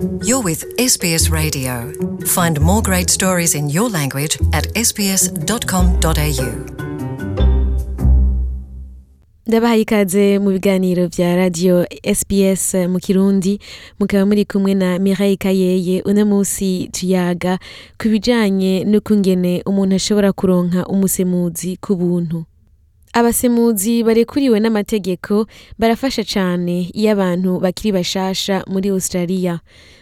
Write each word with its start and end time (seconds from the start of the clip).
You're 0.00 0.40
with 0.42 0.64
SBS 0.78 1.30
Radio. 1.30 1.92
Find 2.24 2.58
more 2.60 2.80
great 2.80 3.10
stories 3.10 3.54
in 3.54 3.68
your 3.68 3.90
language 3.90 4.38
at 4.52 4.66
sbs.com.au. 4.74 6.50
ndabahaye 9.46 9.80
ikaze 9.80 10.38
mu 10.38 10.50
biganiro 10.50 11.06
vya 11.06 11.36
radio 11.36 11.86
sbs 12.14 12.74
mu 12.74 12.98
kirundi 12.98 13.58
mukaba 14.00 14.26
muri 14.26 14.44
kumwe 14.44 14.74
na 14.74 14.98
mireille 14.98 15.36
kayeye 15.36 16.02
uno 16.02 16.24
munsi 16.26 16.88
tuyaga 16.92 17.58
ku 18.02 18.08
bijanye 18.08 18.84
n'ukungene 18.84 19.62
umuntu 19.66 19.94
ashobora 19.96 20.32
kuronka 20.32 20.86
umusemuzi 20.86 21.76
ku 21.76 21.96
buntu 21.96 22.44
abasemuzi 23.12 24.02
barekuriwe 24.04 24.60
n'amategeko 24.60 25.46
barafasha 25.78 26.24
cane 26.24 26.90
iyo 26.94 27.12
abantu 27.12 27.60
bakiri 27.60 27.92
bashasha 27.92 28.64
muri 28.66 28.88
australia. 28.88 29.60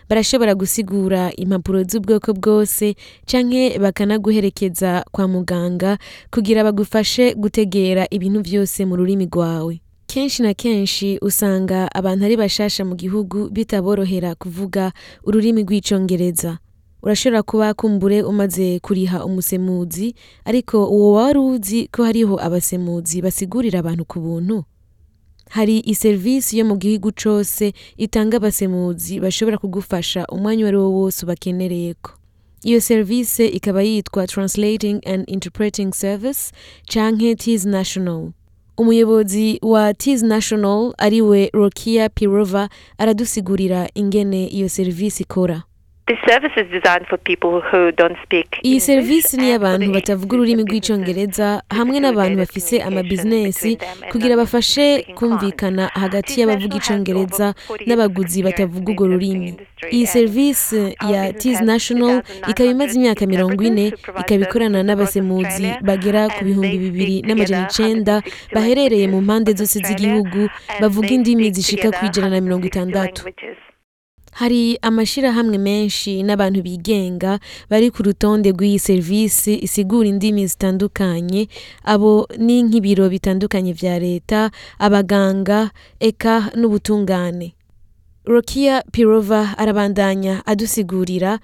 Barashobora 0.09 0.55
gusigura 0.55 1.33
impapuro 1.37 1.83
z'ubwoko 1.85 2.33
bwose 2.35 2.95
canke 3.27 3.79
bakanaguherekeza 3.79 5.05
kwa 5.13 5.29
muganga 5.29 5.99
kugira 6.31 6.65
bagufashe 6.65 7.35
gutegera 7.35 8.07
ibintu 8.11 8.41
vyose 8.43 8.85
mu 8.85 8.97
rurimi 8.97 9.27
rwawe. 9.27 9.81
Kenshi 10.07 10.43
na 10.43 10.55
kenshi 10.55 11.19
usanga 11.23 11.89
abantu 11.95 12.25
ari 12.25 12.37
bashasha 12.37 12.85
mu 12.85 12.95
gihugu 12.97 13.49
bitaborohera 13.53 14.35
kuvuga 14.35 14.93
ururimi 15.25 15.63
rw'icongereza. 15.63 16.59
Urashobora 17.03 17.43
kuba 17.43 17.75
kumbure 17.75 18.23
umaze 18.23 18.79
kuriha 18.81 19.25
umusemuzi 19.25 20.15
ariko 20.45 20.87
uwo 20.89 21.13
wari 21.13 21.39
uzi 21.39 21.89
ko 21.93 22.05
hariho 22.05 22.41
abasemuzi 22.41 23.23
basigurira 23.23 23.79
abantu 23.81 24.05
ku 24.05 24.21
buntu. 24.21 24.65
Hari 25.51 25.79
iserivisi 25.81 26.59
yo 26.59 26.65
mu 26.65 26.77
gihugu 26.77 27.13
cose 27.23 27.73
itanga 27.97 28.37
abasemuzi 28.37 29.21
bashobora 29.21 29.59
kugufasha 29.59 30.27
umwanya 30.27 30.61
uwo 30.65 30.69
ari 30.69 30.77
wo 30.77 30.91
wose 30.93 31.25
ubakenereyeko. 31.25 32.11
Iyo 32.63 32.81
serivisi 32.81 33.47
ikaba 33.47 33.83
yitwa 33.83 34.27
translating 34.27 35.01
and 35.07 35.25
interpreting 35.31 35.93
service 35.95 36.53
canke 36.93 37.35
tis 37.37 37.65
national. 37.65 38.33
Umuyobozi 38.77 39.59
wa 39.63 39.95
tis 39.95 40.23
national 40.23 40.93
ari 40.99 41.23
we 41.23 41.51
rokia 41.55 42.09
pirova 42.09 42.69
aradusigurira 42.99 43.89
ingene 43.95 44.47
iyo 44.47 44.69
serivisi 44.69 45.23
ikora. 45.23 45.63
Iyi 48.63 48.81
serivisi 48.81 49.37
ni 49.37 49.47
iy'abantu 49.49 49.93
batavuga 49.93 50.37
ururimi 50.37 50.65
to 50.65 51.63
hamwe 51.71 52.01
n'abantu 52.01 52.37
bafise 52.39 52.83
amabizinesi 52.83 53.79
kugira 54.11 54.37
bafashe 54.37 54.87
kumvikana 55.15 55.85
hagati 55.95 56.41
y'abavuga 56.41 56.75
National 56.75 56.81
has 56.81 56.89
icongereza 56.91 57.47
over 57.49 57.55
40 57.55 57.73
years 57.73 57.89
n'abaguzi 57.89 58.43
batavuga 58.43 58.93
urwo 58.93 59.07
rurimi. 59.07 59.55
iyi 59.91 60.07
serivisi 60.07 60.97
ya 61.13 61.33
national 61.63 62.15
2,900 62.19 62.51
ikaba 62.51 62.71
imaze 62.71 62.93
imyaka 62.99 63.27
mirongo 63.27 63.65
ine 63.65 63.87
ikaba 64.21 64.43
ikorana 64.47 64.83
n'abasemuzi 64.83 65.67
bagera 65.83 66.29
ku 66.29 66.45
bihumbi 66.45 66.77
bibiri 66.79 67.17
n'amajana 67.23 67.67
icenda 67.71 68.15
160 68.19 68.55
baherereye 68.55 69.07
mu 69.13 69.21
mpande 69.21 69.53
zose 69.53 69.79
z'igihugu 69.87 70.49
bavuga 70.81 71.09
indimi 71.09 71.51
zishika 71.53 71.91
ku 71.93 72.01
ijana 72.07 72.29
na 72.31 72.41
mirongo 72.41 72.65
160 72.67 72.71
itandatu. 72.73 73.21
Hari 74.39 74.79
amashirahamwe 74.83 75.59
menshi 75.59 76.23
n'abantu 76.23 76.63
bigenga 76.63 77.41
bari 77.71 77.91
ku 77.91 78.03
rutonde 78.07 78.55
rw'iyi 78.55 78.79
serivisi 78.79 79.59
isigura 79.67 80.07
indimi 80.09 80.47
zitandukanye. 80.47 81.49
Abo 81.85 82.29
ni 82.39 82.63
nk'ibiro 82.63 83.11
bitandukanye 83.11 83.73
vya 83.75 83.99
leta 83.99 84.51
abaganga 84.79 85.71
eka 86.01 86.55
n'ubutungane. 86.55 87.55
Rokia 88.25 88.83
pirova 88.93 89.59
arabandanya 89.59 90.47
adusigurira 90.47 91.39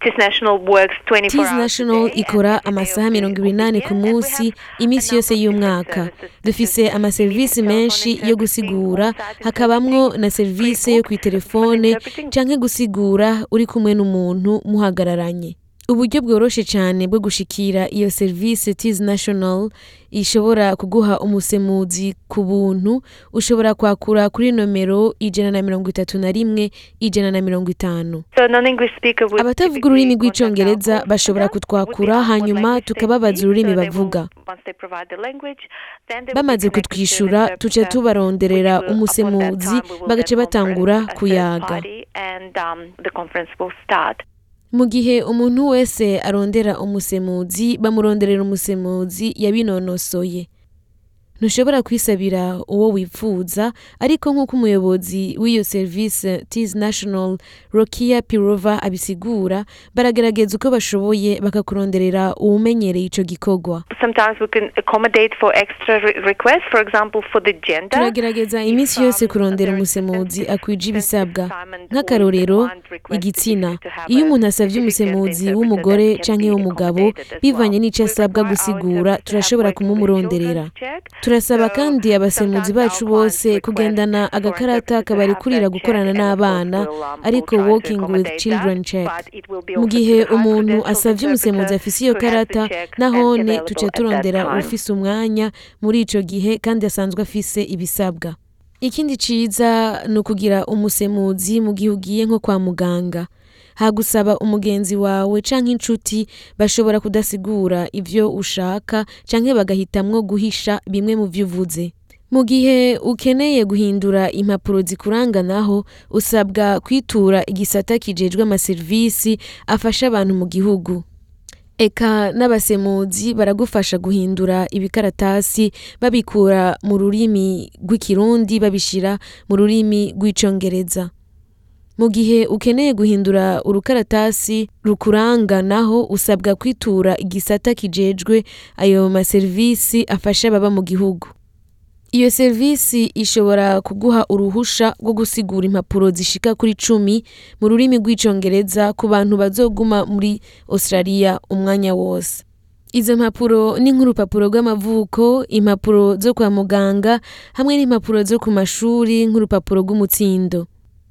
Tis 0.00 0.12
National 0.18 0.58
works 0.58 0.94
24 1.06 1.30
tis 1.30 1.38
hours 1.40 1.52
a 1.52 1.56
national 1.56 2.08
day 2.08 2.20
ikora 2.20 2.64
amasaha 2.64 3.10
mirongo 3.10 3.42
year, 3.46 3.82
ku 3.88 3.94
munsi 3.94 4.52
iminsi 4.78 5.14
yose 5.14 5.34
y'umwaka. 5.34 6.10
dufise 6.44 6.90
amaserivisi 6.90 7.62
menshi 7.62 8.20
yo 8.28 8.36
gusigura. 8.36 9.14
hakabamwo 9.42 10.16
na 10.16 10.30
serivisi 10.30 10.96
yo 10.96 11.02
interpreting. 11.08 12.30
canke 12.30 12.56
gusigura 12.56 13.46
uri 13.50 13.66
kumwe 13.66 13.94
n'umuntu 13.94 14.60
muhagararanye. 14.64 15.56
Uburyo 15.88 16.20
bworoshe 16.22 16.64
cane 16.64 17.06
bwo 17.06 17.20
gushikira 17.20 17.88
iyo 17.90 18.10
serivisi 18.10 18.74
tis 18.74 19.00
national 19.00 19.70
ishobora 20.10 20.76
kuguha 20.76 21.20
umusemuzi 21.20 22.14
ku 22.28 22.42
buntu 22.42 23.02
ushobora 23.32 23.74
kwakura 23.74 24.30
kuri 24.30 24.52
nomero 24.52 25.14
ijana 25.18 25.50
na 25.50 25.62
mirongo 25.62 25.90
itatu 25.90 26.18
na 26.18 26.32
rimwe 26.32 26.70
ijana 27.00 27.30
na 27.30 27.40
mirongo 27.40 27.70
itanu. 27.70 28.22
Abatavuga 29.38 29.86
ururimi 29.88 30.16
call 30.16 31.06
bashobora 31.06 31.48
kutwakura 31.48 32.22
hanyuma 32.22 32.80
tukababaza 32.80 33.46
ururimi 33.46 33.74
bavuga. 33.74 34.28
bamaze 36.34 36.70
kutwishura 36.70 37.56
tuca 37.56 37.84
tubaronderera 37.88 38.82
umusemuzi 38.90 39.82
bagaca 40.08 40.34
batangura 40.36 41.06
kuyaga. 41.14 41.82
Mu 44.76 44.84
gihe 44.92 45.22
umuntu 45.22 45.60
wese 45.72 46.06
arondera 46.20 46.72
umusemuzi 46.84 47.76
bamuronderera 47.82 48.42
umusemuzi 48.42 49.32
yabinonosoye. 49.42 50.42
Ntushobora 51.40 51.82
kwisabira 51.82 52.58
uwo 52.68 52.88
wifuza 52.90 53.72
ariko 54.00 54.32
nk'uko 54.32 54.56
umuyobozi 54.56 55.36
w'iyo 55.38 55.64
serivisi 55.64 56.44
tis 56.48 56.74
national 56.74 57.38
rokia 57.72 58.22
pirova 58.22 58.82
abisigura 58.82 59.64
baragerageza 59.94 60.56
uko 60.56 60.70
bashoboye 60.70 61.40
bakakuronderera 61.40 62.34
uwumenyereye 62.34 63.06
ico 63.06 63.22
gikorwa 63.22 63.82
Sometimes 64.00 64.40
we 64.40 64.46
can 64.48 64.70
accommodate 64.76 65.34
for 65.40 65.50
extra 65.56 65.98
re- 65.98 66.20
requests, 66.20 66.68
for 66.70 66.80
example, 66.80 67.22
for 67.32 67.42
the 67.42 67.52
gender. 67.52 67.88
turagerageza 67.90 68.64
iminsi 68.64 69.02
yose 69.02 69.26
kurondera 69.26 69.72
umusemuzi 69.72 70.46
akwije 70.48 70.90
ibisabwa 70.90 71.50
nk'akarorero 71.92 72.70
igitsina 73.10 73.78
iyo 74.08 74.24
umuntu 74.24 74.46
asabye 74.46 74.80
umusemuzi 74.80 75.54
w'umugore 75.54 76.16
canke 76.24 76.50
w'umugabo 76.50 77.12
bivanye 77.42 77.78
n'ico 77.78 78.04
asabwa 78.04 78.44
gusigura 78.44 79.18
turashobora 79.18 79.72
kumumuronderera. 79.72 80.70
Turasaba 81.30 81.68
kandi 81.68 82.14
abasemuzi 82.14 82.72
bacu 82.72 83.06
bose 83.06 83.60
kugendana 83.60 84.32
agakarata 84.32 85.02
that 85.02 85.68
gukorana 85.68 86.12
n'abana 86.12 86.86
ariko 87.22 87.56
working 87.56 87.98
with 88.12 88.36
children 88.38 88.82
check. 88.84 89.10
Mu 89.76 89.86
gihe 89.90 90.24
umuntu 90.24 90.86
asavye 90.86 91.26
umusemuzi 91.26 91.74
afise 91.74 92.04
iyo 92.04 92.14
karata 92.14 92.68
nahone 92.98 93.58
that 93.58 93.90
turondera 93.90 94.58
ufise 94.58 94.92
umwanya 94.92 95.50
muri 95.82 96.00
ico 96.00 96.22
gihe 96.22 96.58
kandi 96.58 96.86
asanzwe 96.86 97.22
afise 97.22 97.62
ibisabwa. 97.62 98.34
Ikindi 98.80 99.16
ciza 99.16 100.02
ni 100.08 100.18
ukugira 100.18 100.62
umusemuzi 100.66 101.60
mu 101.60 101.72
gihe 101.74 101.90
ugiye 101.90 102.24
nko 102.26 102.38
kwa 102.38 102.58
muganga. 102.58 103.26
Hagusaba 103.76 104.38
umugenzi 104.38 104.96
wawe 104.96 105.38
canke 105.44 105.70
inshuti 105.72 106.26
bashobora 106.58 107.00
kudasigura 107.00 107.88
ivyo 107.92 108.32
ushaka 108.32 109.06
canke 109.30 109.54
bagahitamwo 109.54 110.22
guhisha 110.22 110.80
bimwe 110.90 111.16
mu 111.16 111.26
vyo 111.28 111.44
uvuze. 111.46 111.92
Mu 112.30 112.42
gihe 112.44 112.98
ukeneye 112.98 113.64
guhindura 113.64 114.30
impapuro 114.34 114.82
zikuranga 114.82 115.42
naho 115.42 115.84
usabwa 116.10 116.80
kwitura 116.80 117.42
igisata 117.46 117.98
kijejwe 117.98 118.42
amaserivisi 118.42 119.38
afasha 119.66 120.06
abantu 120.10 120.34
mu 120.34 120.46
gihugu. 120.46 121.02
Eka 121.78 122.32
n'abasemuzi 122.32 123.34
baragufasha 123.34 123.98
guhindura 123.98 124.66
ibikaratasi 124.70 125.70
babikura 126.00 126.76
mu 126.82 126.98
rurimi 126.98 127.70
rw'ikirundi 127.84 128.58
babishira 128.60 129.18
mu 129.48 129.54
rurimi 129.56 130.12
rw'icongereza. 130.16 131.10
Mu 131.98 132.08
gihe 132.08 132.46
ukeneye 132.46 132.92
guhindura 132.94 133.62
urukaratasi 133.64 134.68
rukuranga 134.84 135.62
naho 135.62 136.04
usabwa 136.04 136.54
kwitura 136.54 137.16
igisata 137.18 137.74
kijejwe 137.74 138.44
ayo 138.76 139.08
maserivisi 139.10 140.04
afasha 140.04 140.50
baba 140.50 140.70
mu 140.70 140.82
gihugu. 140.82 141.28
Iyo 142.12 142.30
serivisi 142.30 143.04
ishobora 143.14 143.80
kuguha 143.80 144.26
uruhusha 144.28 144.94
rwo 145.02 145.12
gusigura 145.12 145.66
impapuro 145.66 146.10
zishika 146.10 146.54
kuri 146.54 146.74
cumi 146.74 147.24
mu 147.60 147.68
rurimi 147.68 147.98
rw'icongereza 147.98 148.92
ku 148.92 149.08
bantu 149.08 149.36
bazoguma 149.36 150.06
muri 150.06 150.40
australia 150.68 151.40
umwanya 151.50 151.94
wose. 151.94 152.44
Izo 152.92 153.16
mpapuro 153.16 153.78
ni 153.78 153.92
nk'urupapuro 153.92 154.46
rw'amavuko 154.48 155.44
impapuro 155.48 156.16
zo 156.16 156.34
kwa 156.34 156.50
muganga 156.50 157.20
hamwe 157.52 157.76
n'impapuro 157.76 158.22
zo 158.22 158.38
ku 158.38 158.50
mashuri 158.50 159.26
nk'urupapuro 159.26 159.80
rw'umutsindo. 159.82 160.66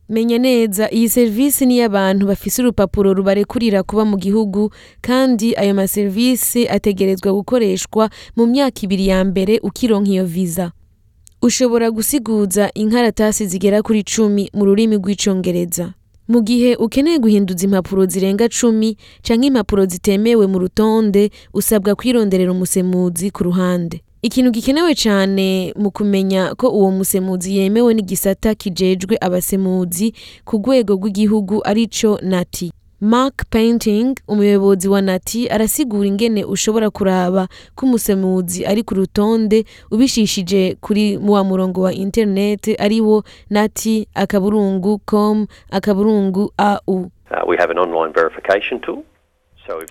Menya 0.09 0.37
neza 0.37 0.89
iyi 0.91 1.09
serivisi 1.09 1.65
ni 1.65 1.75
iy'abantu 1.75 2.25
bafise 2.27 2.61
urupapuro 2.61 3.13
rubarekurira 3.13 3.83
kuba 3.83 4.05
mu 4.05 4.17
gihugu 4.17 4.69
kandi 5.01 5.55
ayo 5.55 5.73
maserivisi 5.73 6.69
ategerezwa 6.69 7.33
gukoreshwa 7.33 8.09
mu 8.37 8.45
myaka 8.47 8.79
ibiri 8.85 9.07
ya 9.07 9.23
mbere 9.25 9.59
ukironka 9.63 10.09
iyo 10.11 10.25
viza 10.25 10.71
ushobora 11.41 11.91
gusiguza 11.91 12.69
inkaratasi 12.73 13.47
zigera 13.47 13.81
kuri 13.81 14.03
cumi 14.03 14.49
mu 14.53 14.65
rurimi 14.65 14.95
rw'icongereza. 14.97 15.93
Mu 16.27 16.41
gihe 16.41 16.73
ukeneye 16.75 17.17
guhinduza 17.21 17.65
impapuro 17.69 18.05
zirenga 18.09 18.49
cumi 18.49 18.97
canke 19.21 19.47
impapuro 19.47 19.85
zitemewe 19.85 20.47
mu 20.47 20.57
rutonde 20.59 21.29
usabwa 21.53 21.93
kwironderera 21.95 22.51
umusemuzi 22.51 23.29
ku 23.31 23.43
ruhande. 23.43 24.01
Ikintu 24.25 24.51
gikenewe 24.51 24.93
cane 25.03 25.73
mu 25.77 25.91
kumenya 25.91 26.55
ko 26.57 26.69
uwo 26.69 26.91
musemuzi 26.91 27.57
yemewe 27.57 27.93
n'igisata 27.93 28.55
kijejwe 28.55 29.17
abasemuzi 29.21 30.07
ku 30.45 30.57
rwego 30.57 30.93
rw'igihugu 30.97 31.61
arico 31.69 32.19
nati 32.21 32.71
Mark 33.01 33.45
Painting 33.49 34.15
umuyobozi 34.27 34.87
wa 34.89 35.01
Nati 35.01 35.49
arasigura 35.49 36.07
ingene 36.07 36.41
ushobora 36.45 36.89
kuraba 36.89 37.47
ko 37.75 37.85
umusemuzi 37.85 38.65
ari 38.65 38.83
ku 38.83 38.93
rutonde 38.95 39.65
ubishishije 39.91 40.77
kuri 40.81 41.17
wa 41.17 41.43
murongo 41.43 41.81
wa 41.81 41.93
internet 41.93 42.81
ari 42.81 43.01
wo 43.01 43.23
nati 43.49 44.07
akaburungu 44.13 44.97
com 45.05 45.45
akaburungu 45.71 46.51
au 46.57 47.11
Uh, 47.31 47.41
we 47.49 47.57
have 47.57 47.71
an 47.71 47.77
online 47.79 48.13
verification 48.13 48.79
tool. 48.81 49.03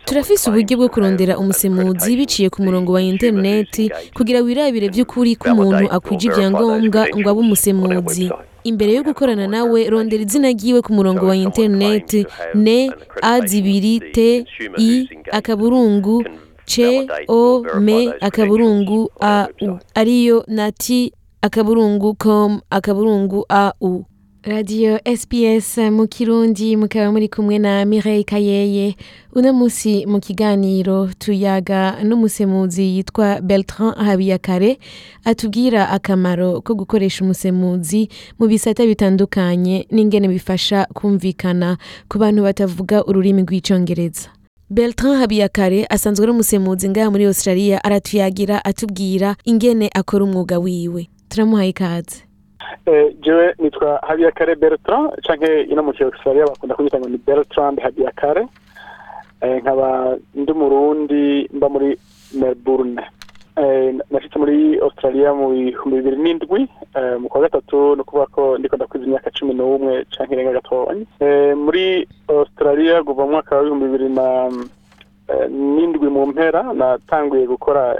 Turafise 0.05 0.51
uburyo 0.51 0.77
bwo 0.77 0.89
kurondera 0.89 1.39
umusemuzi 1.39 2.17
biciye 2.17 2.49
ku 2.51 2.63
murongo 2.63 2.93
wa 2.93 3.03
interineti 3.03 3.91
kugira 4.15 4.39
wirabire 4.41 4.89
vy'ukuri 4.89 5.35
ko 5.37 5.51
umuntu 5.53 5.85
akwije 5.91 6.27
ivyangombwa 6.31 7.01
ngo 7.19 7.29
abe 7.31 7.41
umusemuzi. 7.41 8.31
Imbere 8.65 8.93
yo 8.95 9.03
gukorana 9.03 9.47
nawe 9.51 9.81
rondera 9.91 10.23
izina 10.23 10.49
ryiwe 10.55 10.81
ku 10.83 10.91
murongo 10.97 11.27
wa 11.27 11.37
interineti 11.37 12.27
ne 12.55 12.91
a 13.23 13.41
zibiri 13.47 14.01
t 14.15 14.47
i 14.79 14.91
akaburungu 15.33 16.25
ce 16.67 17.07
o 17.29 17.65
me 17.81 18.15
akaburungu 18.21 19.11
a 19.21 19.49
u. 19.61 19.79
Ariyo 19.95 20.45
nati 20.49 21.13
akaburungu 21.43 22.15
com 22.15 22.61
akaburungu 22.71 23.45
a 23.49 23.73
u. 23.81 24.05
radiyo 24.47 25.01
sps 25.17 25.79
mu 25.79 26.07
kirundi 26.09 26.77
mukaba 26.77 27.13
muri 27.13 27.29
kumwe 27.29 27.59
na 27.59 27.85
mireille 27.85 28.25
kayeye. 28.25 28.97
Uno 29.35 29.53
musi 29.53 30.07
mu 30.07 30.21
kiganiro 30.21 31.09
tuyaga 31.19 31.97
n'umusemuzi 32.05 32.83
yitwa 32.97 33.41
bertrand 33.41 33.97
habiyakare 33.97 34.79
atubwira 35.25 35.89
akamaro 35.91 36.61
ko 36.61 36.75
gukoresha 36.75 37.25
umusemuzi 37.25 38.09
mu 38.39 38.47
bisata 38.47 38.87
bitandukanye 38.87 39.87
n'ingene 39.91 40.29
bifasha 40.29 40.87
kumvikana 40.95 41.79
ku 42.09 42.19
bantu 42.19 42.43
batavuga 42.43 43.05
ururimi 43.05 43.43
rw'icongereza. 43.43 44.29
Bertrand 44.71 45.21
Habiyakare 45.21 45.87
asanzwe 45.91 46.25
ari 46.25 46.33
umusemuzi 46.33 46.89
ngaha 46.89 47.11
muri 47.11 47.25
Australia 47.27 47.85
aratuyagira 47.85 48.65
atubwira 48.65 49.37
ingene 49.45 49.89
akora 49.95 50.25
umwuga 50.25 50.59
wiwe. 50.59 51.09
Turamuhaye 51.29 51.69
ikaze. 51.71 52.24
Jewe 53.21 53.55
nitwa 53.59 54.01
habiyakare 54.03 54.55
bertrand 54.55 55.11
canke 55.27 55.63
ino 55.63 55.83
mu 55.83 55.93
kiaustralia 55.93 56.47
bakunda 56.47 56.75
kunyita 56.75 56.99
ngo 56.99 57.09
ni 57.09 57.19
bertrand 57.19 57.81
habiyakare. 57.81 58.47
Eh, 59.41 59.61
nkaba 59.63 60.17
ndi 60.35 60.53
umurundi 60.53 61.49
mba 61.53 61.69
muri 61.69 61.99
melbourne. 62.35 63.03
Eh, 63.57 63.95
nashitse 64.11 64.39
muri 64.39 64.79
australia 64.83 65.31
mu 65.35 65.49
bihumbi 65.55 65.97
bibiri 66.03 66.17
n'indwi 66.23 66.67
eh, 66.99 67.17
mu 67.21 67.29
kwa 67.29 67.41
gatatu 67.41 67.95
ni 67.95 68.01
ukuvuga 68.03 68.27
ko 68.27 68.59
ndiko 68.59 68.77
ndakwiza 68.77 69.07
imyaka 69.07 69.31
cumi 69.31 69.55
n'umwe 69.55 70.05
canke 70.11 70.35
irenga 70.35 70.53
gatonya 70.59 71.07
eh, 71.21 71.55
muri 71.57 72.03
australia 72.29 73.03
kuva 73.07 73.23
mu 73.25 73.31
mwaka 73.31 73.55
w'ibihumbi 73.59 73.87
bibiri 73.87 74.09
na 74.11 74.27
eh, 74.51 74.53
n'indwi 75.49 76.09
mu 76.13 76.27
mpera 76.27 76.73
natanguye 76.77 77.47
gukora 77.49 77.97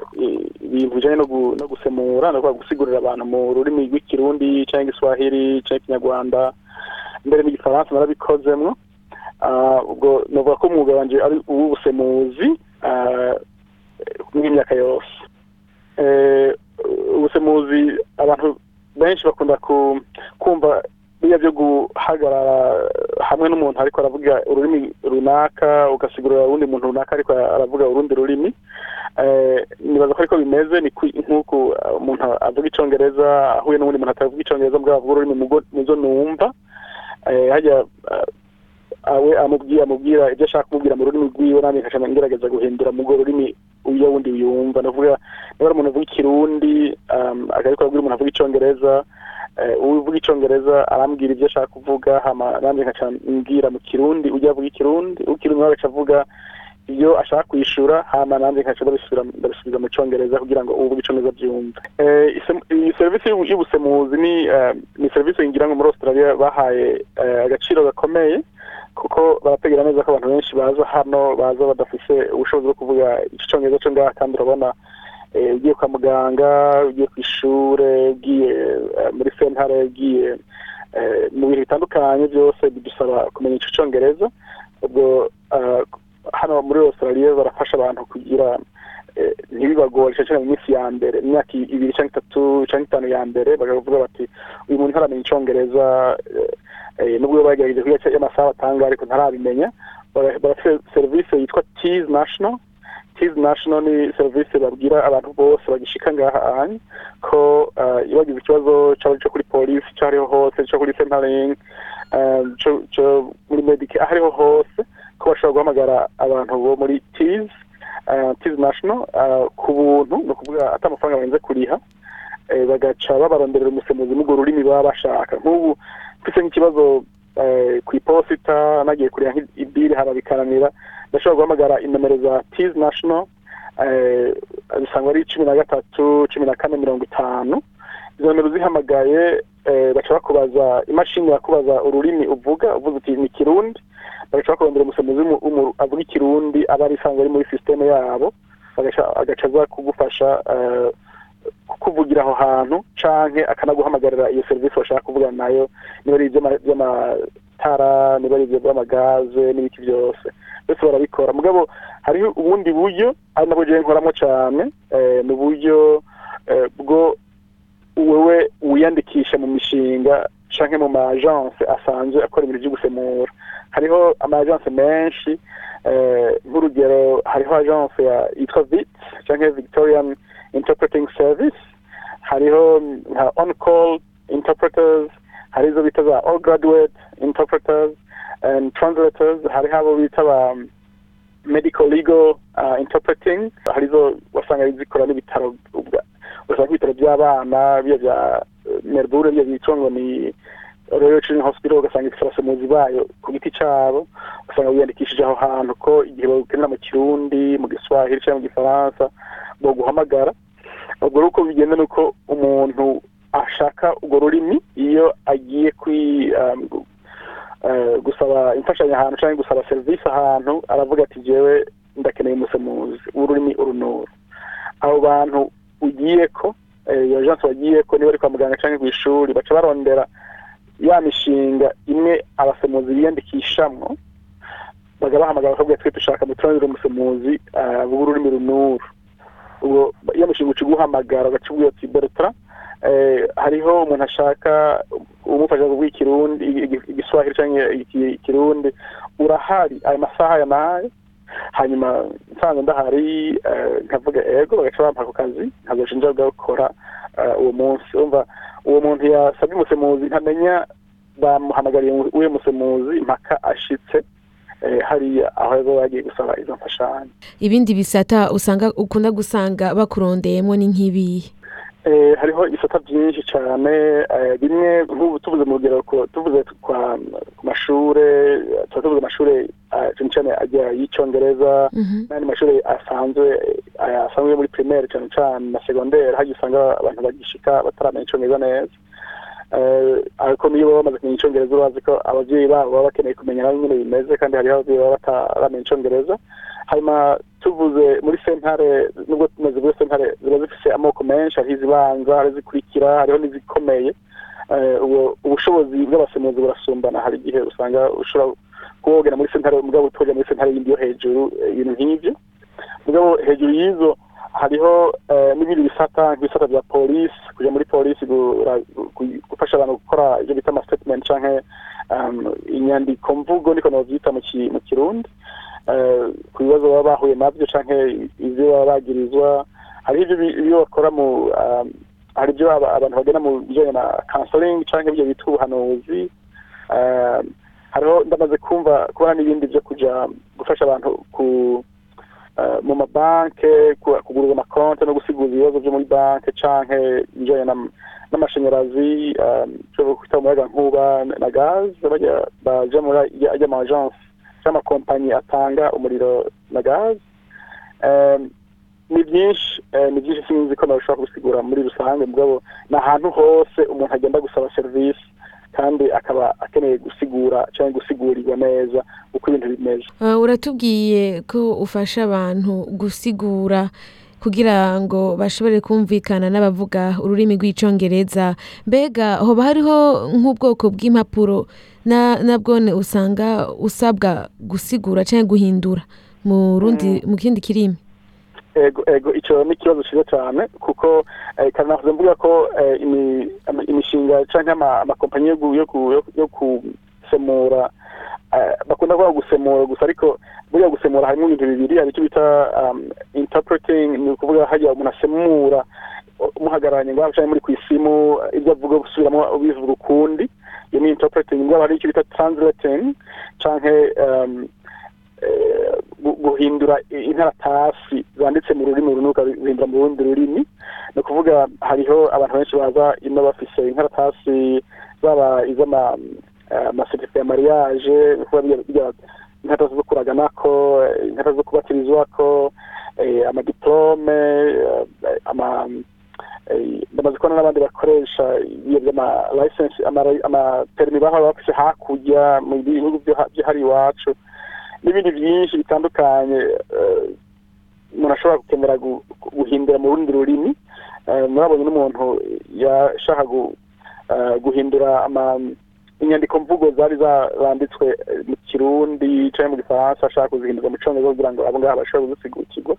ibintu 0.61 0.95
bijanye 0.95 1.17
no 1.17 1.25
gu- 1.27 1.57
no 1.61 1.67
gusemura 1.69 2.33
no 2.33 2.41
gusigurira 2.43 2.99
abantu 3.01 3.25
mu 3.25 3.55
rurimi 3.57 3.89
rw'ikirundi 3.89 4.67
canke 4.69 4.91
igiswahili 4.93 5.63
canke 5.65 5.83
ikinyarwanda 5.89 6.53
mbere 7.25 7.43
n'igifaransa 7.43 7.95
narabikozemwo. 7.95 8.77
Ah, 9.41 9.81
ubwo 9.83 10.25
novuga 10.29 10.57
ko 10.57 10.67
umwuga 10.69 10.93
wanje 10.97 11.17
ari 11.23 11.41
uw'ubusemuzi 11.49 12.49
ah, 12.83 13.35
mw'imyaka 14.35 14.75
yose. 14.75 15.13
Eh, 15.97 16.53
ubusemuzi 17.17 17.97
abantu 18.19 18.57
benshi 18.97 19.25
bakunda 19.27 19.57
ku- 19.57 20.01
kumva 20.39 20.83
biriya 21.25 21.41
byo 21.41 21.53
guhagarara 21.57 22.85
hamwe 23.25 23.49
n'umuntu 23.49 23.81
ariko 23.81 23.97
aravuga 24.01 24.45
ururimi 24.45 24.93
runaka 25.01 25.89
ugasigurira 25.89 26.45
urundi 26.45 26.69
muntu 26.69 26.93
runaka 26.93 27.17
ariko 27.17 27.33
aravuga 27.33 27.89
urundi 27.89 28.13
rurimi. 28.15 28.53
Eh, 29.17 29.65
nibaza 29.81 30.13
ko 30.13 30.21
ariko 30.21 30.37
bimeze 30.37 30.81
ni 30.81 30.91
nk'uko 31.25 31.57
uh, 31.73 31.97
umuntu 31.97 32.23
avuga 32.45 32.69
icyongereza 32.69 33.57
ahuye 33.57 33.79
n'uwundi 33.79 33.99
muntu 33.99 34.13
atavuga 34.13 34.43
icyongereza 34.43 34.79
mbwa 34.79 34.97
avuga 34.97 35.13
ururimi 35.13 35.35
mu 35.73 35.83
zo 35.87 35.95
numva. 35.97 36.53
Eh, 37.25 37.49
hajya 37.53 37.89
uh, 38.13 38.29
amubwira 39.07 39.83
amubwira 39.83 40.33
ibyo 40.33 40.45
ashaka 40.45 40.69
kumubwira 40.69 40.97
mu 40.97 41.05
rurimi 41.05 41.29
rwiwe 41.35 41.61
nanjye 41.61 41.81
nkaca 41.81 42.09
ngerageza 42.09 42.49
guhindura 42.49 42.93
mu 42.93 43.03
rurimi 43.05 43.55
uyo 43.85 44.07
wundi 44.13 44.31
yumva. 44.41 44.83
Navuga 44.83 45.17
niba 45.57 45.65
ari 45.67 45.73
umuntu 45.75 45.91
avuga 45.91 46.07
ikirundi 46.09 46.75
um, 47.17 47.49
akariko 47.53 47.85
abwira 47.85 48.01
umuntu 48.01 48.15
avuga 48.17 48.31
icongereza 48.33 49.05
eh, 49.61 49.77
uvuga 49.83 50.17
icongereza 50.19 50.77
arambwira 50.89 51.33
ibyo 51.33 51.47
ashaka 51.47 51.67
kuvuga 51.67 52.13
nanjye 52.63 52.83
nkaca 52.83 53.07
mbwira 53.29 53.71
mu 53.71 53.79
kirundi 53.79 54.31
ujya 54.31 54.51
avuga 54.51 54.67
ikirundi 54.67 55.21
ukirundi 55.29 55.61
nawe 55.61 55.73
agaca 55.73 55.89
avuga 55.89 56.25
iyo 56.89 57.19
ashaka 57.19 57.43
kwishura 57.49 58.03
hama 58.03 58.39
nanjye 58.39 58.61
nkaca 58.61 58.85
ndabisubiza 58.85 59.79
mu 59.79 59.89
congereza 59.97 60.39
kugira 60.39 60.65
ngo 60.65 60.73
uvuga 60.75 61.01
icongereza 61.01 61.33
byumve 61.39 61.79
Eh, 61.99 62.43
iyi 62.71 62.93
serivisi 62.99 63.29
y'ubu- 63.29 63.47
y'ubusemuzi 63.51 64.17
ni 64.17 64.45
eh, 64.47 64.75
serivisi 65.15 65.49
ngira 65.49 65.67
ngo 65.67 65.75
muri 65.75 65.89
australia 65.89 66.37
bahaye 66.37 67.05
eh, 67.23 67.45
agaciro 67.47 67.85
gakomeye 67.85 68.41
kuko 68.95 69.41
barategera 69.45 69.83
neza 69.85 70.03
ko 70.03 70.11
abantu 70.11 70.29
benshi 70.29 70.53
baza 70.57 70.85
hano 70.85 71.37
baza 71.37 71.67
badafise 71.67 72.15
ubushobozi 72.37 72.67
bwo 72.67 72.75
kuvuga 72.75 73.07
icongereza 73.33 73.79
co 73.83 73.91
ngaha 73.91 74.13
kandi 74.19 74.37
urabona 74.37 74.73
ugiye 75.35 75.75
kwa 75.75 75.89
muganga 75.89 76.51
ugiye 76.89 77.07
ku 77.11 77.21
ishure 77.21 78.09
ugiye 78.15 78.55
muri 79.17 79.31
sentare 79.39 79.83
ugiye 79.91 80.37
mu 81.35 81.47
bintu 81.51 81.61
bitandukanye 81.67 82.27
byose 82.31 82.63
bidusaba 82.71 83.27
kumenya 83.35 83.57
ico 83.57 83.71
congereza 83.77 84.27
ubwo 84.85 85.27
hano 86.33 86.63
muri 86.63 86.81
australia 86.81 87.35
barafasha 87.35 87.75
abantu 87.77 88.07
kugira 88.07 88.59
eh, 89.17 89.35
ntibibagore 89.53 90.15
cyane 90.15 90.39
mu 90.43 90.51
minsi 90.51 90.73
ya 90.73 90.91
mbere 90.91 91.21
mu 91.21 91.31
myaka 91.33 91.53
ibiri 91.55 91.93
cyangwa 91.93 92.11
itatu 92.13 92.43
cyangwa 92.69 92.87
itanu 92.87 93.07
ya 93.09 93.23
mbere 93.27 93.57
bakavuga 93.57 93.99
bati 94.05 94.25
uyu 94.69 94.79
muntu 94.79 94.91
ntaramenya 94.91 95.23
icongereza 95.23 95.87
eh, 96.37 96.53
eh, 96.99 97.21
nubwo 97.21 97.43
bagerageje 97.43 97.83
kwiga 97.83 98.11
y'amasaha 98.11 98.49
batanga 98.55 98.87
ariko 98.87 99.05
ntarabimenya. 99.05 99.71
Serivisi 100.95 101.37
yitwa 101.37 101.63
Tees 101.83 102.09
National. 102.09 102.59
Tees 103.19 103.37
National 103.37 103.83
ni 103.83 104.13
serivisi 104.17 104.59
babwira 104.59 105.05
abantu 105.05 105.33
bose 105.33 105.63
bagishika 105.71 106.13
ngaha 106.13 106.63
anye 106.63 106.79
ko 107.21 107.73
iyo 108.07 108.19
bagize 108.19 108.39
ikibazo 108.39 108.95
cyo 109.01 109.31
kuri 109.31 109.45
polisi 109.45 109.87
cyo 109.95 110.07
ariho 110.07 110.27
hose 110.27 110.67
cyo 110.67 110.79
kuri 110.79 110.93
centering 110.95 111.57
eh, 112.15 112.43
cyo 112.91 113.31
muri 113.51 113.63
medic 113.63 113.97
aho 114.01 114.11
ariho 114.11 114.31
hose 114.31 114.81
ko 115.19 115.31
bashobora 115.31 115.53
guhamagara 115.53 115.97
abantu 116.19 116.55
bo 116.59 116.77
muri 116.77 117.01
Tees 117.17 117.51
eh, 118.11 118.33
Tees 118.43 118.59
National 118.59 119.07
eh, 119.15 119.45
ku 119.57 119.73
buntu 119.73 120.17
ni 120.25 120.31
ukuvuga 120.31 120.73
ata 120.75 120.89
amafaranga 120.89 121.19
barenze 121.21 121.39
kuriha 121.39 121.77
eh, 122.49 122.65
bagaca 122.69 123.13
babaronderera 123.19 123.71
umusemuzi 123.71 124.15
n'urwo 124.15 124.37
rurimi 124.37 124.63
baba 124.65 124.91
bashaka. 124.91 125.37
Nk'ubu 125.41 125.77
mfise 126.23 126.41
nk'ikibazo 126.41 127.05
ku 127.85 127.91
iposita 127.97 128.85
nagiye 128.87 129.11
kureba 129.11 129.33
nk'ibiri 129.35 129.95
haba 129.95 130.15
bikaranira 130.15 130.71
ndashobora 131.11 131.37
guhamagara 131.37 131.81
inomero 131.81 132.17
za 132.23 132.43
National 132.77 133.27
eh, 133.83 134.31
zisangwa 134.81 135.11
ari 135.11 135.25
cumi 135.25 135.45
na 135.47 135.55
gatatu 135.55 136.27
cumi 136.31 136.47
na 136.47 136.55
kane 136.55 136.77
mirongo 136.77 137.05
itanu. 137.05 137.63
Izo 138.19 138.27
nomero 138.29 138.49
zihamagaye 138.55 139.43
baca 139.95 140.15
bakubaza 140.15 140.83
imashini 140.87 141.31
yakubaza 141.31 141.83
ururimi 141.83 142.27
uvuga 142.27 142.77
uvuze 142.77 142.97
uti 142.97 143.13
ni 143.17 143.29
kirundi? 143.29 143.81
Bagaca 144.33 144.49
bakurondera 144.53 144.85
umusemuzi 144.85 145.21
avuga 145.79 146.03
ikirundi 146.03 146.65
aba 146.69 146.85
ari 146.85 146.95
isanzwe 146.95 147.21
ari 147.21 147.31
muri 147.31 147.45
sisiteme 147.51 147.87
yabo 147.87 148.33
agaca 148.77 149.45
aza 149.47 149.67
kugufasha 149.67 150.43
eh, 150.53 150.91
kukuvugira 151.69 152.23
aho 152.23 152.33
hantu 152.33 152.85
canke 153.01 153.45
akanaguhamagarira 153.45 154.31
iyo 154.31 154.43
serivisi 154.49 154.77
bashaka 154.77 155.01
kuvugana 155.01 155.33
na 155.33 155.49
yo 155.49 155.69
niba 156.05 156.17
ari 156.17 156.27
iby'ama- 156.27 156.59
by'amatara 156.65 158.19
niba 158.19 158.35
ari 158.37 158.45
ibyo 158.45 158.59
by'amagaze 158.61 159.53
n'ibiki 159.53 159.81
byose. 159.81 160.27
Byose 160.67 160.83
barabikora. 160.87 161.33
Mugabo 161.33 161.69
hariho 162.03 162.31
ubundi 162.37 162.73
buryo 162.73 163.15
ari 163.35 163.47
nabwo 163.49 163.65
jewe 163.65 163.81
nkoramo 163.81 164.13
cane 164.13 164.73
eh, 164.91 165.25
ni 165.25 165.33
uburyo 165.33 166.03
eh, 166.47 166.67
bwo 166.77 167.17
wewe 167.97 168.51
wiyandikisha 168.63 169.39
mu 169.39 169.47
mishinga 169.47 170.29
canke 170.57 170.77
mu 170.79 170.89
ma 170.89 171.09
agence 171.09 171.65
asanzwe 171.75 172.25
akora 172.25 172.47
ibintu 172.47 172.63
vy'ugusemura. 172.63 173.33
Hariho 173.71 174.15
ama 174.21 174.39
agence 174.39 174.71
menshi 174.71 175.39
eh, 175.85 176.31
nk'urugero 176.45 177.23
hariho 177.25 177.55
ya 177.99 178.29
yitwa 178.37 178.63
vit 178.63 178.89
canke 179.27 179.51
victorian 179.51 180.17
interpreting 180.53 181.07
service 181.19 181.57
hariho 182.21 182.81
nka 183.13 183.33
on 183.37 183.53
call 183.55 184.01
interpreters 184.29 185.11
hari 185.51 185.69
izo 185.69 185.83
bita 185.83 186.03
za 186.03 186.25
all 186.25 186.39
graduate 186.39 186.93
interpreters 187.21 187.93
and 188.43 188.73
translators 188.75 189.41
hariho 189.53 189.77
abo 189.77 189.97
bita 189.97 190.25
ba 190.25 190.57
medical 191.45 191.89
legal 191.89 192.39
uh, 192.57 192.77
interpreting. 192.81 193.51
Harizo 193.75 194.17
wasanga 194.33 194.71
zikora 194.71 195.07
n'ibitaro 195.07 195.55
usanga 196.49 196.71
ibitaro 196.71 196.93
by'abana 196.95 197.83
bya 197.83 197.99
bya 197.99 198.17
eh, 198.69 198.81
Melbourne 198.85 199.31
bya 199.33 199.45
byitwa 199.45 199.77
ngo 199.77 199.91
ni 199.91 200.35
Royal 200.91 201.21
Children's 201.21 201.47
Hospital 201.49 201.79
ugasanga 201.79 202.09
ifite 202.09 202.23
abasemuzi 202.25 202.67
bayo 202.67 203.09
ku 203.23 203.33
giti 203.33 203.51
cyabo. 203.51 204.07
Usanga 204.49 204.71
biyandikishije 204.71 205.25
aho 205.25 205.35
hantu 205.35 205.75
ko 205.75 206.05
igihe 206.05 206.27
bakenera 206.29 206.69
mu 206.69 206.77
kirundi 206.77 207.59
mu 207.59 207.69
giswahili 207.69 208.21
cyangwa 208.21 208.41
mu 208.41 208.47
gifaransa 208.49 209.05
boguhamagara 209.61 210.33
ubwo 211.01 211.27
uko 211.27 211.45
bigenda 211.45 211.77
ni 211.77 211.83
uko 211.83 212.15
umuntu 212.29 213.03
ashaka 213.33 213.95
urwo 214.03 214.19
rurimi 214.19 214.61
iyo 214.77 215.15
agiye 215.27 215.73
gusaba 218.05 218.55
imfashanyo 218.55 218.95
ahantu 218.95 219.17
cyangwa 219.21 219.37
gusaba 219.43 219.69
serivisi 219.69 220.05
ahantu 220.09 220.63
aravuga 220.69 221.03
ati 221.05 221.21
jewe 221.21 221.65
ndakeneye 221.97 222.35
umusemuzi. 222.37 222.99
W'ururimi 223.15 223.55
urunuru 223.55 224.07
abo 224.81 225.01
bantu 225.01 225.51
ugiye 225.81 226.29
ko 226.29 226.55
eh, 226.87 227.07
iyo 227.09 227.19
agence 227.19 227.47
wagiye 227.47 227.83
ko 227.83 227.97
niba 227.97 228.09
ari 228.11 228.19
kwa 228.19 228.31
muganga 228.31 228.57
cyangwa 228.57 228.79
ku 228.79 228.87
ishuri 228.87 229.33
baca 229.33 229.55
barondera 229.55 230.05
ya 230.81 231.01
mishinga 231.01 231.73
imwe 231.87 232.25
abasemuzi 232.37 232.95
biyandikishamwo 232.95 233.97
baga 235.01 235.19
bahamagara 235.19 235.53
bakabwira 235.55 235.81
twe 235.81 235.91
dushaka 235.91 236.27
muturanire 236.27 236.67
umusemuzi 236.67 237.41
w'ururimi 237.91 238.31
runuru 238.31 238.85
ubwo 239.63 239.95
iyo 240.15 240.27
mishinga 240.27 240.51
uca 240.51 240.65
uguhamagara 240.65 241.29
ugaca 241.29 241.51
ubwira 241.51 241.69
ati 241.69 241.87
eh, 241.87 242.31
hariho 243.37 243.83
umuntu 243.83 244.05
ashaka 244.05 244.85
umufasha 245.25 245.65
kuvuga 245.65 245.87
ikirundi 245.87 246.45
igi- 246.45 246.83
igiswahili 246.89 247.35
cyangwa 247.35 247.73
iki- 247.75 248.11
ikirundi 248.21 248.69
urahari 249.19 249.81
ayo 249.85 249.99
masaha 249.99 250.39
ya 250.39 250.47
na 250.47 250.79
yo 250.79 250.91
hanyuma 251.53 252.05
nsanze 252.37 252.63
ndahari 252.63 253.29
eh, 253.31 253.85
nkavuga 253.85 254.21
ego 254.27 254.57
bagaca 254.57 254.83
bampa 254.83 255.03
ako 255.03 255.13
kazi 255.13 255.51
nkazoca 255.65 255.95
nja 255.97 256.13
gukora 256.13 256.71
eh, 257.19 257.41
uwo 257.41 257.53
munsi. 257.53 257.97
Umva 257.97 258.27
uwo 258.65 258.81
muntu 258.81 259.07
yasabye 259.07 259.55
umusemuzi 259.55 260.05
ntamenya 260.07 260.67
bamuhamagariye 261.21 261.93
uwe 262.13 262.29
musemuzi 262.29 263.01
mpaka 263.01 263.43
ashitse 263.43 264.05
eh, 264.63 264.81
hariya 264.89 265.37
aho 265.37 265.77
bagiye 265.77 266.03
gusaba 266.03 266.41
izo 266.41 266.55
mfashanyo. 266.55 267.11
Ibindi 267.41 267.75
bisata 267.75 268.31
usanga 268.31 268.73
ukunda 268.77 269.11
gusanga 269.11 269.75
bakurondeyemo 269.75 270.57
ni 270.57 270.67
nk'ibihe? 270.69 271.29
Eh, 271.29 271.33
hariho 272.21 272.47
ibisata 272.49 272.79
byinshi 272.79 273.23
cyane 273.29 273.73
eh, 274.17 274.35
bimwe 274.41 274.85
nk'ubu 274.89 275.19
tuvuze 275.19 275.45
mu 275.45 275.57
rugero 275.59 275.83
tuvuze 276.13 276.41
ku 276.65 276.73
mashure 277.43 278.09
eh, 278.35 278.65
tuba 278.71 278.83
tuvuze 278.83 278.99
amashure 279.01 279.35
eh, 279.75 279.89
cyane 279.97 280.11
cyane 280.15 280.31
y'icyongereza 280.79 281.69
Mhm. 281.73 282.07
n'andi 282.09 282.27
mashuri 282.27 282.55
asanzwe 282.75 283.27
eh, 283.85 284.01
asanzwe 284.09 284.35
muri 284.37 284.49
primaire 284.49 284.87
cyane 284.89 285.09
cyane 285.15 285.45
na 285.53 285.61
secondaire 285.67 286.17
hajya 286.17 286.35
usanga 286.37 286.79
abantu 286.81 287.01
bagishika 287.03 287.63
bataramenya 287.63 288.05
icyongereza 288.05 288.39
neza 288.39 288.73
Eh, 288.73 288.84
ariko 290.19 290.49
niyo 290.49 290.67
baba 290.67 290.83
bamaze 290.83 290.99
kumenya 290.99 291.17
icyongereza 291.17 291.57
urazi 291.57 291.81
ko 291.81 291.93
ababyeyi 292.05 292.47
babo 292.49 292.71
baba 292.71 292.85
bakeneye 292.89 293.15
kumenya 293.15 293.43
nabo 293.43 293.57
nyine 293.59 293.75
bimeze 293.85 294.17
kandi 294.17 294.37
hariho 294.37 294.55
ababyeyi 294.55 294.79
baba 294.81 294.91
bataramenya 294.97 295.63
icyongereza 295.63 296.15
hanyuma 296.67 297.19
tuvuze 297.41 298.01
muri 298.03 298.19
sentare 298.25 298.89
nubwo 299.09 299.27
tumaze 299.37 299.61
muri 299.61 299.75
sentare 299.79 300.07
ziba 300.23 300.39
zifise 300.39 300.69
amoko 300.73 301.05
menshi 301.05 301.37
hariho 301.37 301.57
izibanza 301.57 302.17
hari 302.17 302.29
izikurikira 302.31 302.99
hariho 303.01 303.19
n'izikomeye. 303.19 303.93
Eh, 304.51 304.77
ubushobozi 305.25 305.87
bw'abasemuzi 305.89 306.41
burasumbana. 306.41 307.01
Hari 307.01 307.17
igihe 307.17 307.41
usanga 307.41 307.89
ushobora 307.91 308.33
kuba 308.83 308.97
wogera 308.97 309.17
muri 309.17 309.33
sentare 309.33 309.57
mugabo 309.63 309.87
utojya 309.89 310.13
muri 310.15 310.29
sentare 310.29 310.53
yindi 310.53 310.71
yo 310.71 310.77
hejuru 310.77 311.33
eh, 311.41 311.53
ibintu 311.57 311.73
nk'ibyo 311.73 312.13
mugabo 312.87 313.17
hejuru 313.25 313.53
y'izo 313.57 313.97
hariho 314.35 314.93
eh, 315.09 315.33
n'ibindi 315.39 315.71
bisata 315.71 316.13
nk'ibisata 316.19 316.47
bya 316.51 316.63
polisi 316.67 317.15
kujya 317.39 317.51
muri 317.55 317.65
polisi 317.65 318.03
gufasha 319.31 319.57
abantu 319.57 319.79
gukora 319.79 320.21
ibyo 320.23 320.35
bita 320.35 320.51
amastatement 320.51 321.07
canke 321.07 321.41
um, 321.91 322.35
inyandiko 322.51 323.15
mvugo 323.15 323.55
niko 323.55 323.71
novyita 323.71 324.13
mu 324.13 324.21
ki- 324.21 324.51
mu 324.51 324.61
kirundi. 324.61 325.09
Eh, 325.71 326.13
ku 326.35 326.43
bibazo 326.45 326.67
baba 326.69 326.83
bahuye 326.99 327.15
na 327.15 327.31
byo 327.31 327.47
canke 327.47 328.09
ivyo 328.21 328.53
baba 328.53 328.67
bagirizwa 328.77 329.47
hariho 329.87 330.03
ibyo 330.13 330.29
ibyo 330.41 330.57
bakora 330.67 330.91
mu 330.91 331.31
hari 332.15 332.33
ibyo 332.33 332.51
aba- 332.51 332.75
abantu 332.77 332.97
bagena 332.97 333.21
mu 333.21 333.41
bijanye 333.49 333.73
na 333.73 334.03
counseling 334.13 334.65
canke 334.69 334.91
ibyo 334.91 335.05
bita 335.05 335.25
ubuhanuzi. 335.27 336.11
Um, 336.75 337.31
hariho 337.71 338.05
ndamaze 338.05 338.37
kumva 338.37 338.89
kubona 338.95 339.15
n'ibindi 339.15 339.47
byo 339.47 339.61
kuja 339.61 340.09
gufasha 340.39 340.65
abantu 340.65 341.01
ku 341.13 341.25
eh, 341.25 341.65
mu 342.63 342.75
mabanke 342.75 343.75
ku- 343.81 343.99
kugurura 344.05 344.33
amakonti 344.33 344.85
no 344.85 344.95
gusigura 344.95 345.29
ibibazo 345.31 345.61
byo 345.61 345.71
muri 345.73 345.85
banke 345.87 346.33
canke 346.35 347.07
ibijanye 347.17 347.45
n'am- 347.47 347.71
n'amashanyarazi 348.11 349.15
eh, 349.19 349.45
cyo 349.75 349.95
kwita 349.95 350.19
umuyaga 350.19 350.45
nkuba 350.51 351.05
na 351.05 351.31
gaz 351.31 351.71
bajya 352.45 352.79
muri 352.83 352.99
ajya 353.33 353.47
ama 353.47 353.59
agence 353.63 353.97
cyangwa 354.43 354.61
amakompanyi 354.61 355.13
atanga 355.13 355.73
umuriro 355.73 356.27
na 356.51 356.63
gaz. 356.63 356.97
Eh, 357.83 358.19
ni 358.91 359.03
byinshi 359.05 359.63
eh, 359.73 359.89
ni 359.93 360.01
byinshi 360.01 360.23
sinzi 360.29 360.57
ko 360.57 360.67
nabishobora 360.67 360.97
kubisigura 361.01 361.43
muri 361.43 361.63
rusange. 361.63 362.07
Mugabo 362.07 362.43
ni 362.71 362.77
ahantu 362.77 363.11
hose 363.11 363.61
umuntu 363.71 363.95
agenda 363.95 364.21
gusaba 364.21 364.51
serivisi. 364.55 365.01
Kandi 365.57 365.85
akaba 365.93 366.35
akeneye 366.41 366.79
gusigura 366.79 367.47
cyangwa 367.57 367.73
gusigurirwa 367.81 368.37
neza 368.37 368.83
uko 369.15 369.31
ibintu 369.31 369.49
bimeze. 369.57 369.85
Uh, 370.01 370.21
uratubwiye 370.23 371.23
ko 371.23 371.53
ufasha 371.55 372.05
abantu 372.05 372.67
gusigura 372.71 373.71
kugira 374.23 374.81
ngo 374.81 375.17
bashobore 375.21 375.61
kumvikana 375.61 376.31
n'abavuga 376.31 376.97
ururimi 377.03 377.37
rw'icongereza. 377.37 378.35
Mbega 378.67 379.17
hoba 379.21 379.43
hariho 379.45 380.09
nk'ubwoko 380.17 380.71
bw'impapuro 380.73 381.47
na 381.85 382.17
nabwone 382.25 382.73
usanga 382.73 383.53
usabwa 383.53 384.29
gusigura 384.41 385.05
cyangwa 385.05 385.29
guhindura 385.37 385.83
mu 386.25 386.57
rundi 386.61 387.05
mu 387.05 387.17
kindi 387.21 387.41
kirimi? 387.45 387.77
Icyo 389.15 389.45
ni 389.45 389.53
ikibazo 389.55 389.83
cyiza 389.83 390.05
cyane 390.05 390.47
kuko 390.61 391.05
eh, 391.39 391.53
kandi 391.53 391.69
navuze 391.71 391.93
mvuga 391.93 392.15
ko 392.15 392.49
eh, 392.61 392.81
imishinga 393.69 394.25
cyangwa 394.33 394.53
ama- 394.53 394.81
amakompanyi 394.81 395.29
yo 395.29 395.37
gu- 395.37 395.55
yo 395.55 395.65
gu- 395.67 395.93
yo- 395.93 396.07
yo 396.17 396.27
gusemura 396.31 397.71
eh, 398.33 398.53
bakunda 398.67 398.95
kuvuga 398.97 399.13
gusemura 399.21 399.67
gusa 399.67 399.83
ariko 399.85 400.19
buriya 400.51 400.69
gusemura 400.71 401.07
harimo 401.07 401.27
ibintu 401.29 401.47
bibiri 401.47 401.79
hari 401.79 401.91
icyo 401.91 402.03
bita 402.03 402.25
um, 402.63 402.91
interpreting 403.15 403.89
ni 403.99 404.11
ukuvuga 404.11 404.47
hajya 404.47 404.73
umuntu 404.73 404.91
asemura 404.91 405.65
umuhagararanye 406.37 406.93
ngo 406.95 407.11
cyangwa 407.13 407.29
muri 407.35 407.41
ku 407.41 407.51
isimu 407.53 408.19
ibyo 408.33 408.53
avuga 408.53 408.79
gusubiramo 408.79 409.23
ubivuga 409.35 409.73
ukundi 409.73 410.25
iyo 410.73 410.83
ni 410.83 410.89
interpreting 410.95 411.43
mbwa 411.43 411.61
hari 411.61 411.77
icyo 411.77 411.89
bita 411.91 412.03
translating 412.15 412.95
canke 413.43 413.75
um, 413.99 414.47
guhindura 416.25 416.77
inkaratasi 416.91 418.05
zanditse 418.17 418.55
mu 418.55 418.65
rurimi 418.67 418.95
runini 418.95 419.09
ukazihindura 419.11 419.67
mu 419.67 419.77
rundi 419.79 420.03
rurimi. 420.05 420.43
Ni 420.95 421.01
ukuvuga 421.01 421.47
hariho 421.61 422.09
abantu 422.15 422.35
benshi 422.37 422.57
baza 422.57 422.87
ino 423.03 423.23
bafise 423.23 423.61
inkaratasi 423.69 424.63
zaba 425.03 425.47
iz'ama 425.47 425.97
eh, 426.51 426.71
ya 427.15 427.25
mariage 427.25 428.17
inkaratasi 429.45 429.75
zo 429.77 429.83
kuraganako 429.83 430.85
eh, 430.85 431.09
inkaratasi 431.09 431.37
zo 431.37 431.43
kubatirizwako 431.43 432.53
eh, 432.97 433.29
amadiplome 433.29 434.21
ama 435.25 435.69
ndamaze 436.93 437.17
kubona 437.17 437.35
n'abandi 437.37 437.61
bakoresha 437.61 438.39
ibyo 438.41 438.81
by'ama 438.81 439.07
license 439.35 439.75
ama- 439.87 440.21
amaperimi 440.23 441.01
bahora 441.01 441.33
bafise 441.33 441.53
hakurya 441.53 442.41
mu 442.45 442.63
bihugu 442.63 442.99
byo 443.05 443.15
ha- 443.15 443.29
byo 443.33 443.43
hari 443.47 443.61
iwacu. 443.61 444.15
N'ibindi 444.85 445.11
byinshi 445.17 445.57
bitandukanye 445.57 446.39
eh, 446.77 447.05
umuntu 447.95 448.15
ashobora 448.15 448.39
gukenera 448.45 448.75
gu- 448.77 449.03
guhindura 449.39 449.79
mu 449.79 449.89
rundi 449.97 450.13
rurimi. 450.13 450.51
Eh, 451.09 451.25
murabonye 451.29 451.65
n'umuntu 451.65 452.05
yashaka 452.53 453.25
eh, 454.13 454.35
guhindura 454.45 455.09
inyandiko 456.01 456.41
mvugo 456.41 456.71
zari 456.77 456.97
zaranditswe 456.97 457.87
mu 458.29 458.37
kirundi 458.49 459.31
cyangwa 459.33 459.51
mu 459.51 459.57
gifaransa 459.63 460.07
ashaka 460.07 460.29
kuzihindura 460.29 460.69
mu 460.69 460.77
cyongereza 460.83 461.11
kugira 461.13 461.31
ngo 461.33 461.41
abo 461.49 461.59
ngabo 461.59 461.81
bashobore 461.81 462.13
kuzisigukirwa 462.13 462.75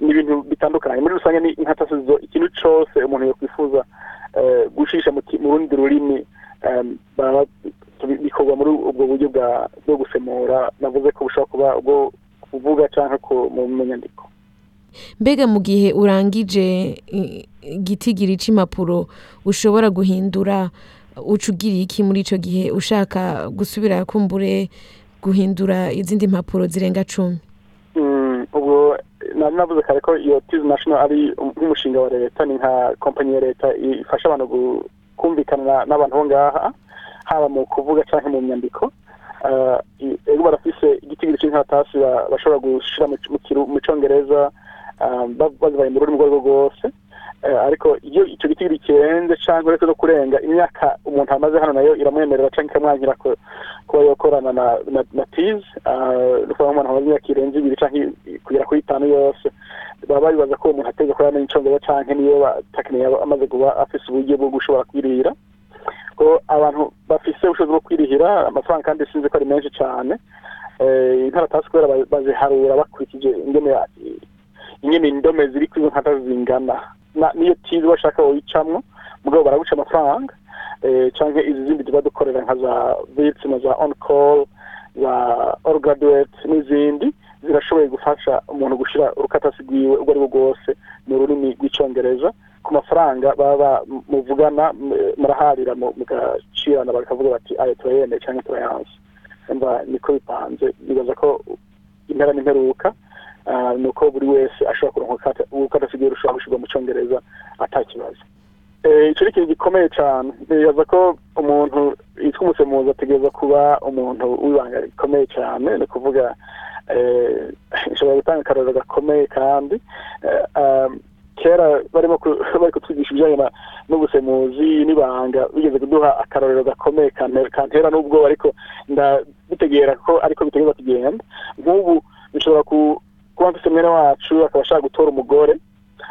ni 0.00 0.10
ibintu 0.10 0.42
bitandukanye. 0.50 1.00
Muri 1.00 1.14
rusange 1.16 1.40
ni 1.40 1.50
inkatasi 1.60 1.94
zo 2.08 2.16
ikintu 2.24 2.48
cyose 2.58 2.96
umuntu 3.04 3.26
yakwifuza 3.32 3.80
gushisha 4.76 5.12
mu 5.12 5.20
rundi 5.40 5.76
rurimi 5.76 6.24
bikorwa 8.06 8.56
muri 8.56 8.70
ubwo 8.70 9.06
buryo 9.06 9.28
bwo 9.86 9.96
gusemura 9.96 10.70
navuze 10.80 11.12
ko 11.12 11.24
bushobora 11.24 11.50
kuba 11.50 11.68
ubwo 11.78 12.12
kuvuga 12.40 12.88
cyangwa 12.88 13.18
mu 13.50 13.84
nyandiko 13.84 14.26
mbega 15.20 15.46
mu 15.46 15.60
gihe 15.60 15.92
urangije 15.92 16.98
igitigiri 17.62 18.36
cy'impapuro 18.36 19.06
ushobora 19.44 19.90
guhindura 19.90 20.70
uca 21.16 21.48
ugira 21.52 21.76
iki 21.76 22.02
muri 22.02 22.20
ico 22.20 22.36
gihe 22.36 22.70
ushaka 22.70 23.50
gusubira 23.50 24.04
kumbure 24.04 24.68
guhindura 25.22 25.92
izindi 25.92 26.26
mpapuro 26.26 26.66
zirenga 26.66 27.04
cumi? 27.04 27.38
Mm, 27.94 28.46
ubwo 28.54 28.96
nari 29.34 29.56
navuze 29.56 29.82
kare 29.82 30.00
ko 30.00 30.16
iyo 30.16 30.40
tizi 30.48 30.66
national 30.66 30.98
ari 31.04 31.34
nk'umushinga 31.36 32.00
wa 32.00 32.08
leta 32.08 32.44
ni 32.44 32.54
nka 32.54 32.94
kompanyi 32.98 33.34
ya 33.34 33.40
leta 33.40 33.76
ifasha 33.76 34.28
abantu 34.28 34.84
kumvikana 35.16 35.84
n'abantu 35.86 36.16
bo 36.16 36.24
ngaha 36.24 36.72
haba 37.30 37.46
mu 37.48 37.62
kuvuga 37.70 38.02
cyangwa 38.10 38.30
mu 38.34 38.40
nyandiko 38.42 38.90
i- 40.02 40.18
ego 40.26 40.42
barafise 40.42 40.98
igitigiri 41.02 41.38
cy'inkaratasi 41.38 41.96
ba- 42.02 42.26
bashobora 42.30 42.58
gushira 42.60 43.06
mu 43.08 43.16
eh, 45.00 45.24
ba- 45.38 45.54
bazibaye 45.60 45.88
mu 45.90 46.00
rurimi 46.00 46.16
urwo 46.18 46.24
arirwo 46.26 46.40
rwose. 46.44 46.86
Eh, 47.42 47.56
ariko 47.56 47.96
iyo 48.04 48.26
icyo 48.28 48.48
gitigiri 48.52 48.78
kirenze 48.84 49.32
cyangwa 49.40 49.72
uretse 49.72 49.86
no 49.88 49.94
kurenga 49.96 50.36
imyaka 50.44 50.96
umuntu 51.08 51.32
amaze 51.32 51.56
hano 51.58 51.72
na 51.72 51.80
yo 51.80 51.96
iramwemerera 51.96 52.52
cyangwa 52.52 52.68
ikamwankira 52.70 53.14
ko 53.16 53.32
kuba 53.88 54.02
yokorana 54.04 54.52
na 54.52 55.24
tizi 55.32 55.64
ni 56.44 56.52
ukuvuga 56.52 56.68
nk'umuntu 56.68 56.90
amaze 56.92 57.06
imyaka 57.08 57.28
irenze 57.32 57.56
ibiri 57.58 57.76
cyangwa 57.80 58.12
kugera 58.44 58.64
kuri 58.68 58.80
itanu 58.84 59.06
yose 59.08 59.46
baba 60.08 60.20
babibaza 60.20 60.56
ko 60.60 60.68
uwo 60.68 60.76
muntu 60.76 60.88
ateza 60.92 61.14
kuba 61.16 61.26
yamenya 61.32 61.46
icongereza 61.48 61.80
cyangwa 61.86 62.12
niyo 62.14 62.34
batakiniye 62.44 63.06
amaze 63.24 63.44
kuba 63.48 63.68
afise 63.80 64.04
uburyo 64.12 64.36
bwo 64.36 64.48
gushobora 64.52 64.84
kwirira. 64.84 65.32
Ko 66.20 66.40
abantu 66.52 66.92
bafise 67.08 67.40
ubushobozi 67.48 67.72
bwo 67.72 67.80
kwirihira 67.80 68.46
amafaranga 68.52 68.84
kandi 68.92 69.06
sinzi 69.08 69.28
ko 69.32 69.36
ari 69.40 69.46
menshi 69.48 69.70
cyane 69.72 70.18
Eh, 70.80 71.28
inkaratasi 71.28 71.68
kubera 71.68 71.88
ba- 71.92 72.08
baziharura 72.10 72.72
bakurikije 72.76 73.28
ingene 74.82 75.08
indome 75.08 75.48
ziri 75.52 75.68
kuri 75.68 75.80
izo 75.84 75.90
nkata 75.92 76.18
zingana. 76.24 76.80
Na- 77.14 77.32
niyo 77.36 77.54
tizi 77.68 77.86
bashaka 77.86 78.22
woyicamwo 78.22 78.80
mugabo 79.24 79.44
baraguca 79.44 79.72
amafaranga 79.76 80.32
eh, 80.82 81.12
canke 81.12 81.40
izi 81.44 81.64
zindi 81.68 81.84
tuba 81.84 82.00
dukorera 82.00 82.40
nka 82.42 82.54
za 82.56 82.96
vitsi 83.16 83.48
na 83.48 83.58
za 83.58 83.76
on 83.76 83.92
call 84.00 84.46
za 84.96 85.12
all 85.64 85.80
n'izindi 86.48 87.12
zirashoboye 87.44 87.88
gufasha 87.88 88.40
umuntu 88.48 88.76
gushira 88.80 89.12
urukatasi 89.16 89.62
rwiwe 89.62 89.96
urwo 90.00 90.10
ari 90.10 90.20
rwo 90.20 90.28
rwose 90.32 90.70
mu 91.06 91.18
rurimi 91.18 91.52
rw'icongereza. 91.60 92.32
Ku 92.62 92.74
mafaranga 92.74 93.32
baba 93.36 93.80
muvugana 94.08 94.72
muraharira 95.16 95.74
mu- 95.74 95.94
mugacirana 95.96 96.92
bakavuga 96.92 97.30
bati 97.40 97.54
ayo 97.58 97.74
turayemeye 97.74 98.20
cyangwa 98.20 98.42
turayanse. 98.42 98.92
Umva 99.48 99.82
niko 99.86 100.12
bipanze. 100.12 100.72
Bibaza 100.80 101.14
ko 101.14 101.40
impera 102.08 102.32
n'imperuka 102.32 102.92
ah, 103.46 103.74
ni 103.74 103.86
uko 103.88 104.10
buri 104.10 104.26
wese 104.28 104.60
ashobora 104.68 104.92
kuronka 104.92 105.34
urukatasi 105.52 105.96
rwiwe 105.96 106.10
rushobora 106.10 106.34
gushyirwa 106.36 106.58
mu 106.60 106.66
cyongereza 106.66 107.18
ata 107.58 107.84
kibazo. 107.84 108.22
Eh, 108.82 109.10
ico 109.12 109.24
ni 109.24 109.30
ikintu 109.30 109.48
gikomeye 109.48 109.88
cyane 109.92 110.32
bibaza 110.48 110.84
ko 110.84 111.18
umuntu 111.36 111.96
yitwa 112.22 112.42
umusemuzi 112.44 112.90
ategereza 112.90 113.30
kuba 113.30 113.78
umuntu 113.80 114.24
w'ibanga 114.44 114.80
rikomeye 114.80 115.26
cyane 115.26 115.78
ni 115.78 115.84
ukuvuga 115.84 116.34
eh, 116.88 117.52
nshobora 117.92 118.16
gutanga 118.16 118.40
akarorero 118.40 118.72
gakomeye 118.72 119.26
kandi 119.26 119.76
eh, 120.24 120.44
um, 120.56 121.00
kera 121.40 121.80
barimo 121.92 122.16
bari 122.60 122.72
kutwigisha 122.72 123.10
ibijyanye 123.16 123.36
n'ubusemuzi 123.88 124.84
n'ibanga 124.84 125.48
bigeze 125.54 125.78
kuduha 125.80 126.20
akarorero 126.22 126.64
gakomeye 126.64 127.10
kante- 127.10 127.50
kantera 127.50 127.90
n'ubwoba 127.90 128.26
ariko 128.28 128.52
ndabitegera 128.88 129.96
ko 130.04 130.20
ariko 130.22 130.44
bitegereza 130.44 130.76
kugenda 130.78 131.24
nk'ubu 131.58 132.02
bishobora 132.34 132.62
ku- 132.62 133.00
kuba 133.36 133.50
mfise 133.50 133.68
mwene 133.70 133.88
wacu 133.88 134.44
akaba 134.44 134.62
ashaka 134.62 134.80
gutora 134.86 135.08
umugore 135.10 135.54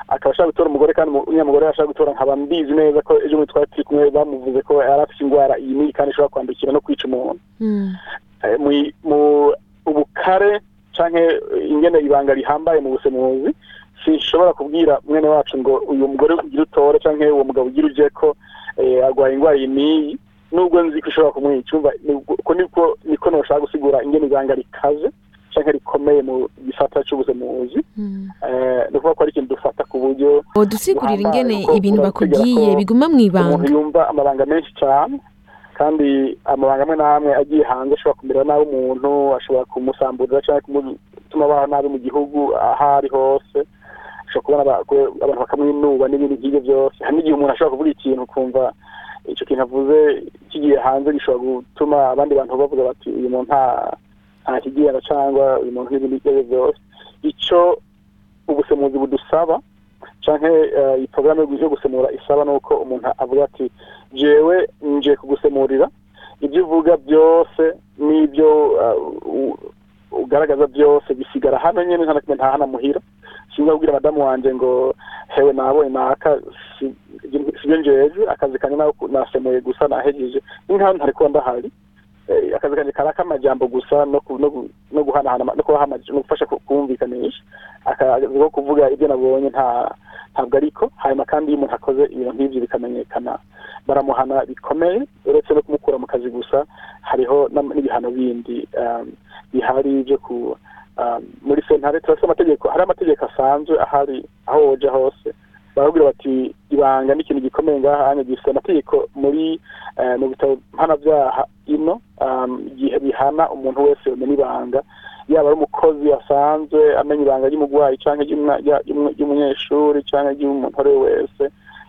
akaba 0.07 0.31
ashaka 0.33 0.49
gutora 0.49 0.69
umugore 0.69 0.93
kandi 0.93 1.11
uriya 1.27 1.45
mugore 1.45 1.67
ashaka 1.69 1.87
gutora 1.93 2.11
nkaba 2.13 2.35
mbizi 2.35 2.73
neza 2.73 3.01
ko 3.01 3.13
ejo 3.23 3.37
bundi 3.37 3.51
twari 3.53 3.67
turi 3.71 3.83
kumwe 3.83 4.09
bamuvuze 4.11 4.61
ko 4.65 4.73
yari 4.83 5.01
afite 5.05 5.21
indwara 5.23 5.55
iyi 5.61 5.73
n'iyi 5.77 5.93
kandi 5.93 6.11
ishobora 6.11 6.33
kwandukira 6.33 6.71
no 6.73 6.81
kwica 6.81 7.05
umuntu 7.07 7.39
Mm. 7.59 7.93
Eh, 8.43 8.55
mu- 9.03 9.53
ubukare 9.85 10.59
canke 10.95 11.23
ingene 11.67 11.99
ibanga 11.99 12.33
rihambaye 12.33 12.79
mu 12.79 12.89
busemuzi 12.95 13.51
sinshobora 14.05 14.53
kubwira 14.53 14.99
mwene 15.07 15.27
wacu 15.27 15.57
ngo 15.57 15.73
uyu 15.87 16.07
mugore 16.07 16.33
ugira 16.35 16.63
utore 16.63 16.99
canke 16.99 17.27
uwo 17.31 17.43
mugabo 17.43 17.67
ugira 17.67 17.87
uje 17.87 18.09
ko 18.09 18.35
eh, 18.77 19.05
agwaye 19.05 19.33
indwara 19.33 19.57
iyi 19.57 19.67
n'iyi 19.67 20.17
nubwo 20.51 20.81
nzi 20.83 21.01
ko 21.01 21.09
ishobora 21.09 21.31
kumwica. 21.33 21.77
Uko 22.27 22.53
niko 22.53 22.97
niko 23.05 23.29
noshaka 23.29 23.59
gusigura 23.61 24.03
ingene 24.03 24.25
ibanga 24.27 24.55
rikaze 24.55 25.09
canke 25.53 25.71
rikomeye 25.71 26.21
mu 26.21 26.47
gisata 26.65 27.03
c'ubusemuzi 27.03 27.81
Mm. 27.97 28.29
eh, 28.47 28.87
ni 28.91 28.95
ukuvuga 28.97 29.15
ko 29.15 29.23
ari 29.23 29.31
ikintu 29.31 29.55
dufata 29.55 29.83
ku 29.83 29.99
buryo 29.99 30.39
buhambaye, 30.55 31.19
ingene 31.19 31.55
ibintu 31.75 31.99
bakubwiye 32.01 32.75
biguma 32.79 33.09
mu 33.11 33.19
ibanga. 33.19 33.55
umuntu 33.59 33.73
yumva 33.73 34.07
amabanga 34.09 34.45
menshi 34.45 34.71
cyane 34.79 35.19
kandi 35.75 36.37
amabanga 36.47 36.83
amwe 36.87 36.95
n'amwe 36.95 37.31
agiye 37.35 37.63
hanze 37.67 37.93
ashobora 37.99 38.19
kumera 38.19 38.43
nabi 38.47 38.63
umuntu 38.71 39.35
ashobora 39.35 39.65
kumusamburira 39.67 40.39
cyangwa 40.41 40.61
kumutuma 40.63 41.43
abaho 41.45 41.67
nabi 41.67 41.87
mu 41.91 41.99
gihugu 41.99 42.55
aho 42.55 42.85
ari 43.03 43.09
hose. 43.11 43.59
Kubona 44.41 44.61
aba- 44.63 44.83
ku- 44.85 45.13
abantu 45.21 45.39
bakamwinuba 45.41 46.05
n'ibindi 46.07 46.35
nk'ibyo 46.37 46.61
byose. 46.61 46.97
Hari 47.03 47.15
n'igihe 47.17 47.33
umuntu 47.35 47.53
ashobora 47.53 47.71
kuvuga 47.73 47.89
ikintu 47.97 48.21
ukumva 48.29 48.63
icyo 49.31 49.43
kintu 49.45 49.63
avuze 49.65 49.97
kigiye 50.49 50.77
hanze 50.77 51.09
gishobora 51.13 51.43
gutuma 51.65 51.97
abandi 52.13 52.33
bantu 52.37 52.53
bavuga 52.57 52.83
bati 52.89 53.09
uyu 53.09 53.29
muntu 53.29 53.49
nta 53.49 54.61
kigenda 54.63 54.99
cyangwa 55.01 55.59
uyu 55.61 55.71
muntu 55.73 55.89
n'ibindi 55.91 56.15
ibyo 56.21 56.43
byose. 56.49 56.79
Icyo 57.25 57.77
ubusemuzi 58.47 58.97
budusaba 58.97 59.59
canke 60.25 60.47
eh, 60.47 60.95
iyi 60.99 61.07
porogaramu 61.11 61.57
yo 61.57 61.69
gusemura 61.69 62.11
isaba 62.13 62.45
nuko 62.45 62.75
umuntu 62.85 63.07
avuga 63.17 63.43
ati 63.49 63.71
jewe 64.13 64.67
nje 64.81 65.15
kugusemurira. 65.15 65.89
Ibyo 66.41 66.63
uvuga 66.65 66.97
byose 66.97 67.63
n'ibyo 67.99 68.49
eh, 68.81 69.53
ugaragaza 70.11 70.67
byose 70.67 71.13
bisigara 71.13 71.57
hano 71.59 71.83
nyene 71.83 72.03
nta 72.03 72.13
na 72.13 72.21
kimwe 72.21 72.35
nta 72.35 72.51
hana 72.51 72.65
muhira 72.67 73.01
sinza 73.55 73.71
kubwira 73.71 73.93
madamu 73.93 74.25
wanje 74.25 74.53
ngo 74.55 74.93
hewe 75.27 75.53
nabonye 75.53 75.89
naka 75.89 76.39
si- 76.79 76.95
sibyo 77.61 77.77
njeje 77.77 78.27
akazi 78.29 78.57
nako 78.75 79.07
nasemuye 79.07 79.61
gusa 79.61 79.87
nahejeje 79.87 80.41
ntari 80.69 81.13
kuba 81.13 81.29
ndahari. 81.29 81.71
Eh, 82.29 82.53
akazi 82.55 82.75
kanje 82.75 82.91
kari 82.91 83.09
ak'amajambo 83.09 83.67
gusa 83.67 84.05
no 84.05 84.21
guhanahana 85.03 85.43
no 85.57 85.63
gufasha 86.21 86.45
ku- 86.45 86.59
kumvikanisha 86.61 87.41
akazi 87.85 88.27
ko 88.27 88.49
kuvuga 88.49 88.89
ibyo 88.93 89.07
nabonye 89.07 89.49
nta 89.49 89.89
ntabwo 90.33 90.57
ariko 90.57 90.91
hanyuma 91.01 91.25
kandi 91.25 91.51
iyo 91.51 91.57
umuntu 91.57 91.73
akoze 91.75 92.03
ibintu 92.05 92.33
nk'ibyo 92.33 92.61
bikamenyekana. 92.61 93.39
Baramuhana 93.87 94.45
bikomeye 94.45 95.07
uretse 95.25 95.53
no 95.53 95.61
kumukura 95.65 95.97
mu 95.97 96.05
kazi 96.05 96.29
gusa 96.29 96.65
hariho 97.01 97.49
n'ibihano 97.49 98.11
bindi 98.13 98.67
um, 98.77 99.09
bihari 99.53 100.03
byo 100.05 100.17
ku 100.21 100.53
muri 101.41 101.61
sentare 101.67 101.99
turafite 101.99 102.25
amategeko 102.25 102.69
hari 102.69 102.83
amategeko 102.83 103.25
asanzwe 103.25 103.79
ahari 103.81 104.25
aho 104.47 104.59
woja 104.67 104.91
hose. 104.91 105.29
Barakubwira 105.75 106.05
bati 106.05 106.55
ibanga 106.69 107.15
ni 107.15 107.21
ikintu 107.21 107.41
gikomeye 107.41 107.79
ngaha 107.79 108.03
hanya 108.07 108.23
gifite 108.23 108.49
amategeko 108.51 109.07
muri 109.15 109.59
eh, 109.97 110.15
mu 110.19 110.27
bitabo 110.29 110.57
mpanabyaha 110.73 111.45
ino 111.65 112.01
um, 112.21 112.69
bihana 113.01 113.49
umuntu 113.49 113.83
wese 113.83 114.09
umenya 114.09 114.33
ibanga. 114.33 114.81
Yaba 115.29 115.49
ari 115.49 115.57
umukozi 115.57 116.13
asanzwe 116.13 116.97
amenya 116.97 117.21
ibanga 117.23 117.47
ry'umurwayi 117.47 117.97
cyangwa 117.97 118.25
ry'umunyeshuri 119.15 120.03
cyangwa 120.03 120.33
ry'umuntu 120.33 120.67
uwo 120.73 120.81
ari 120.81 120.89
we 120.89 120.97
wese. 121.05 121.43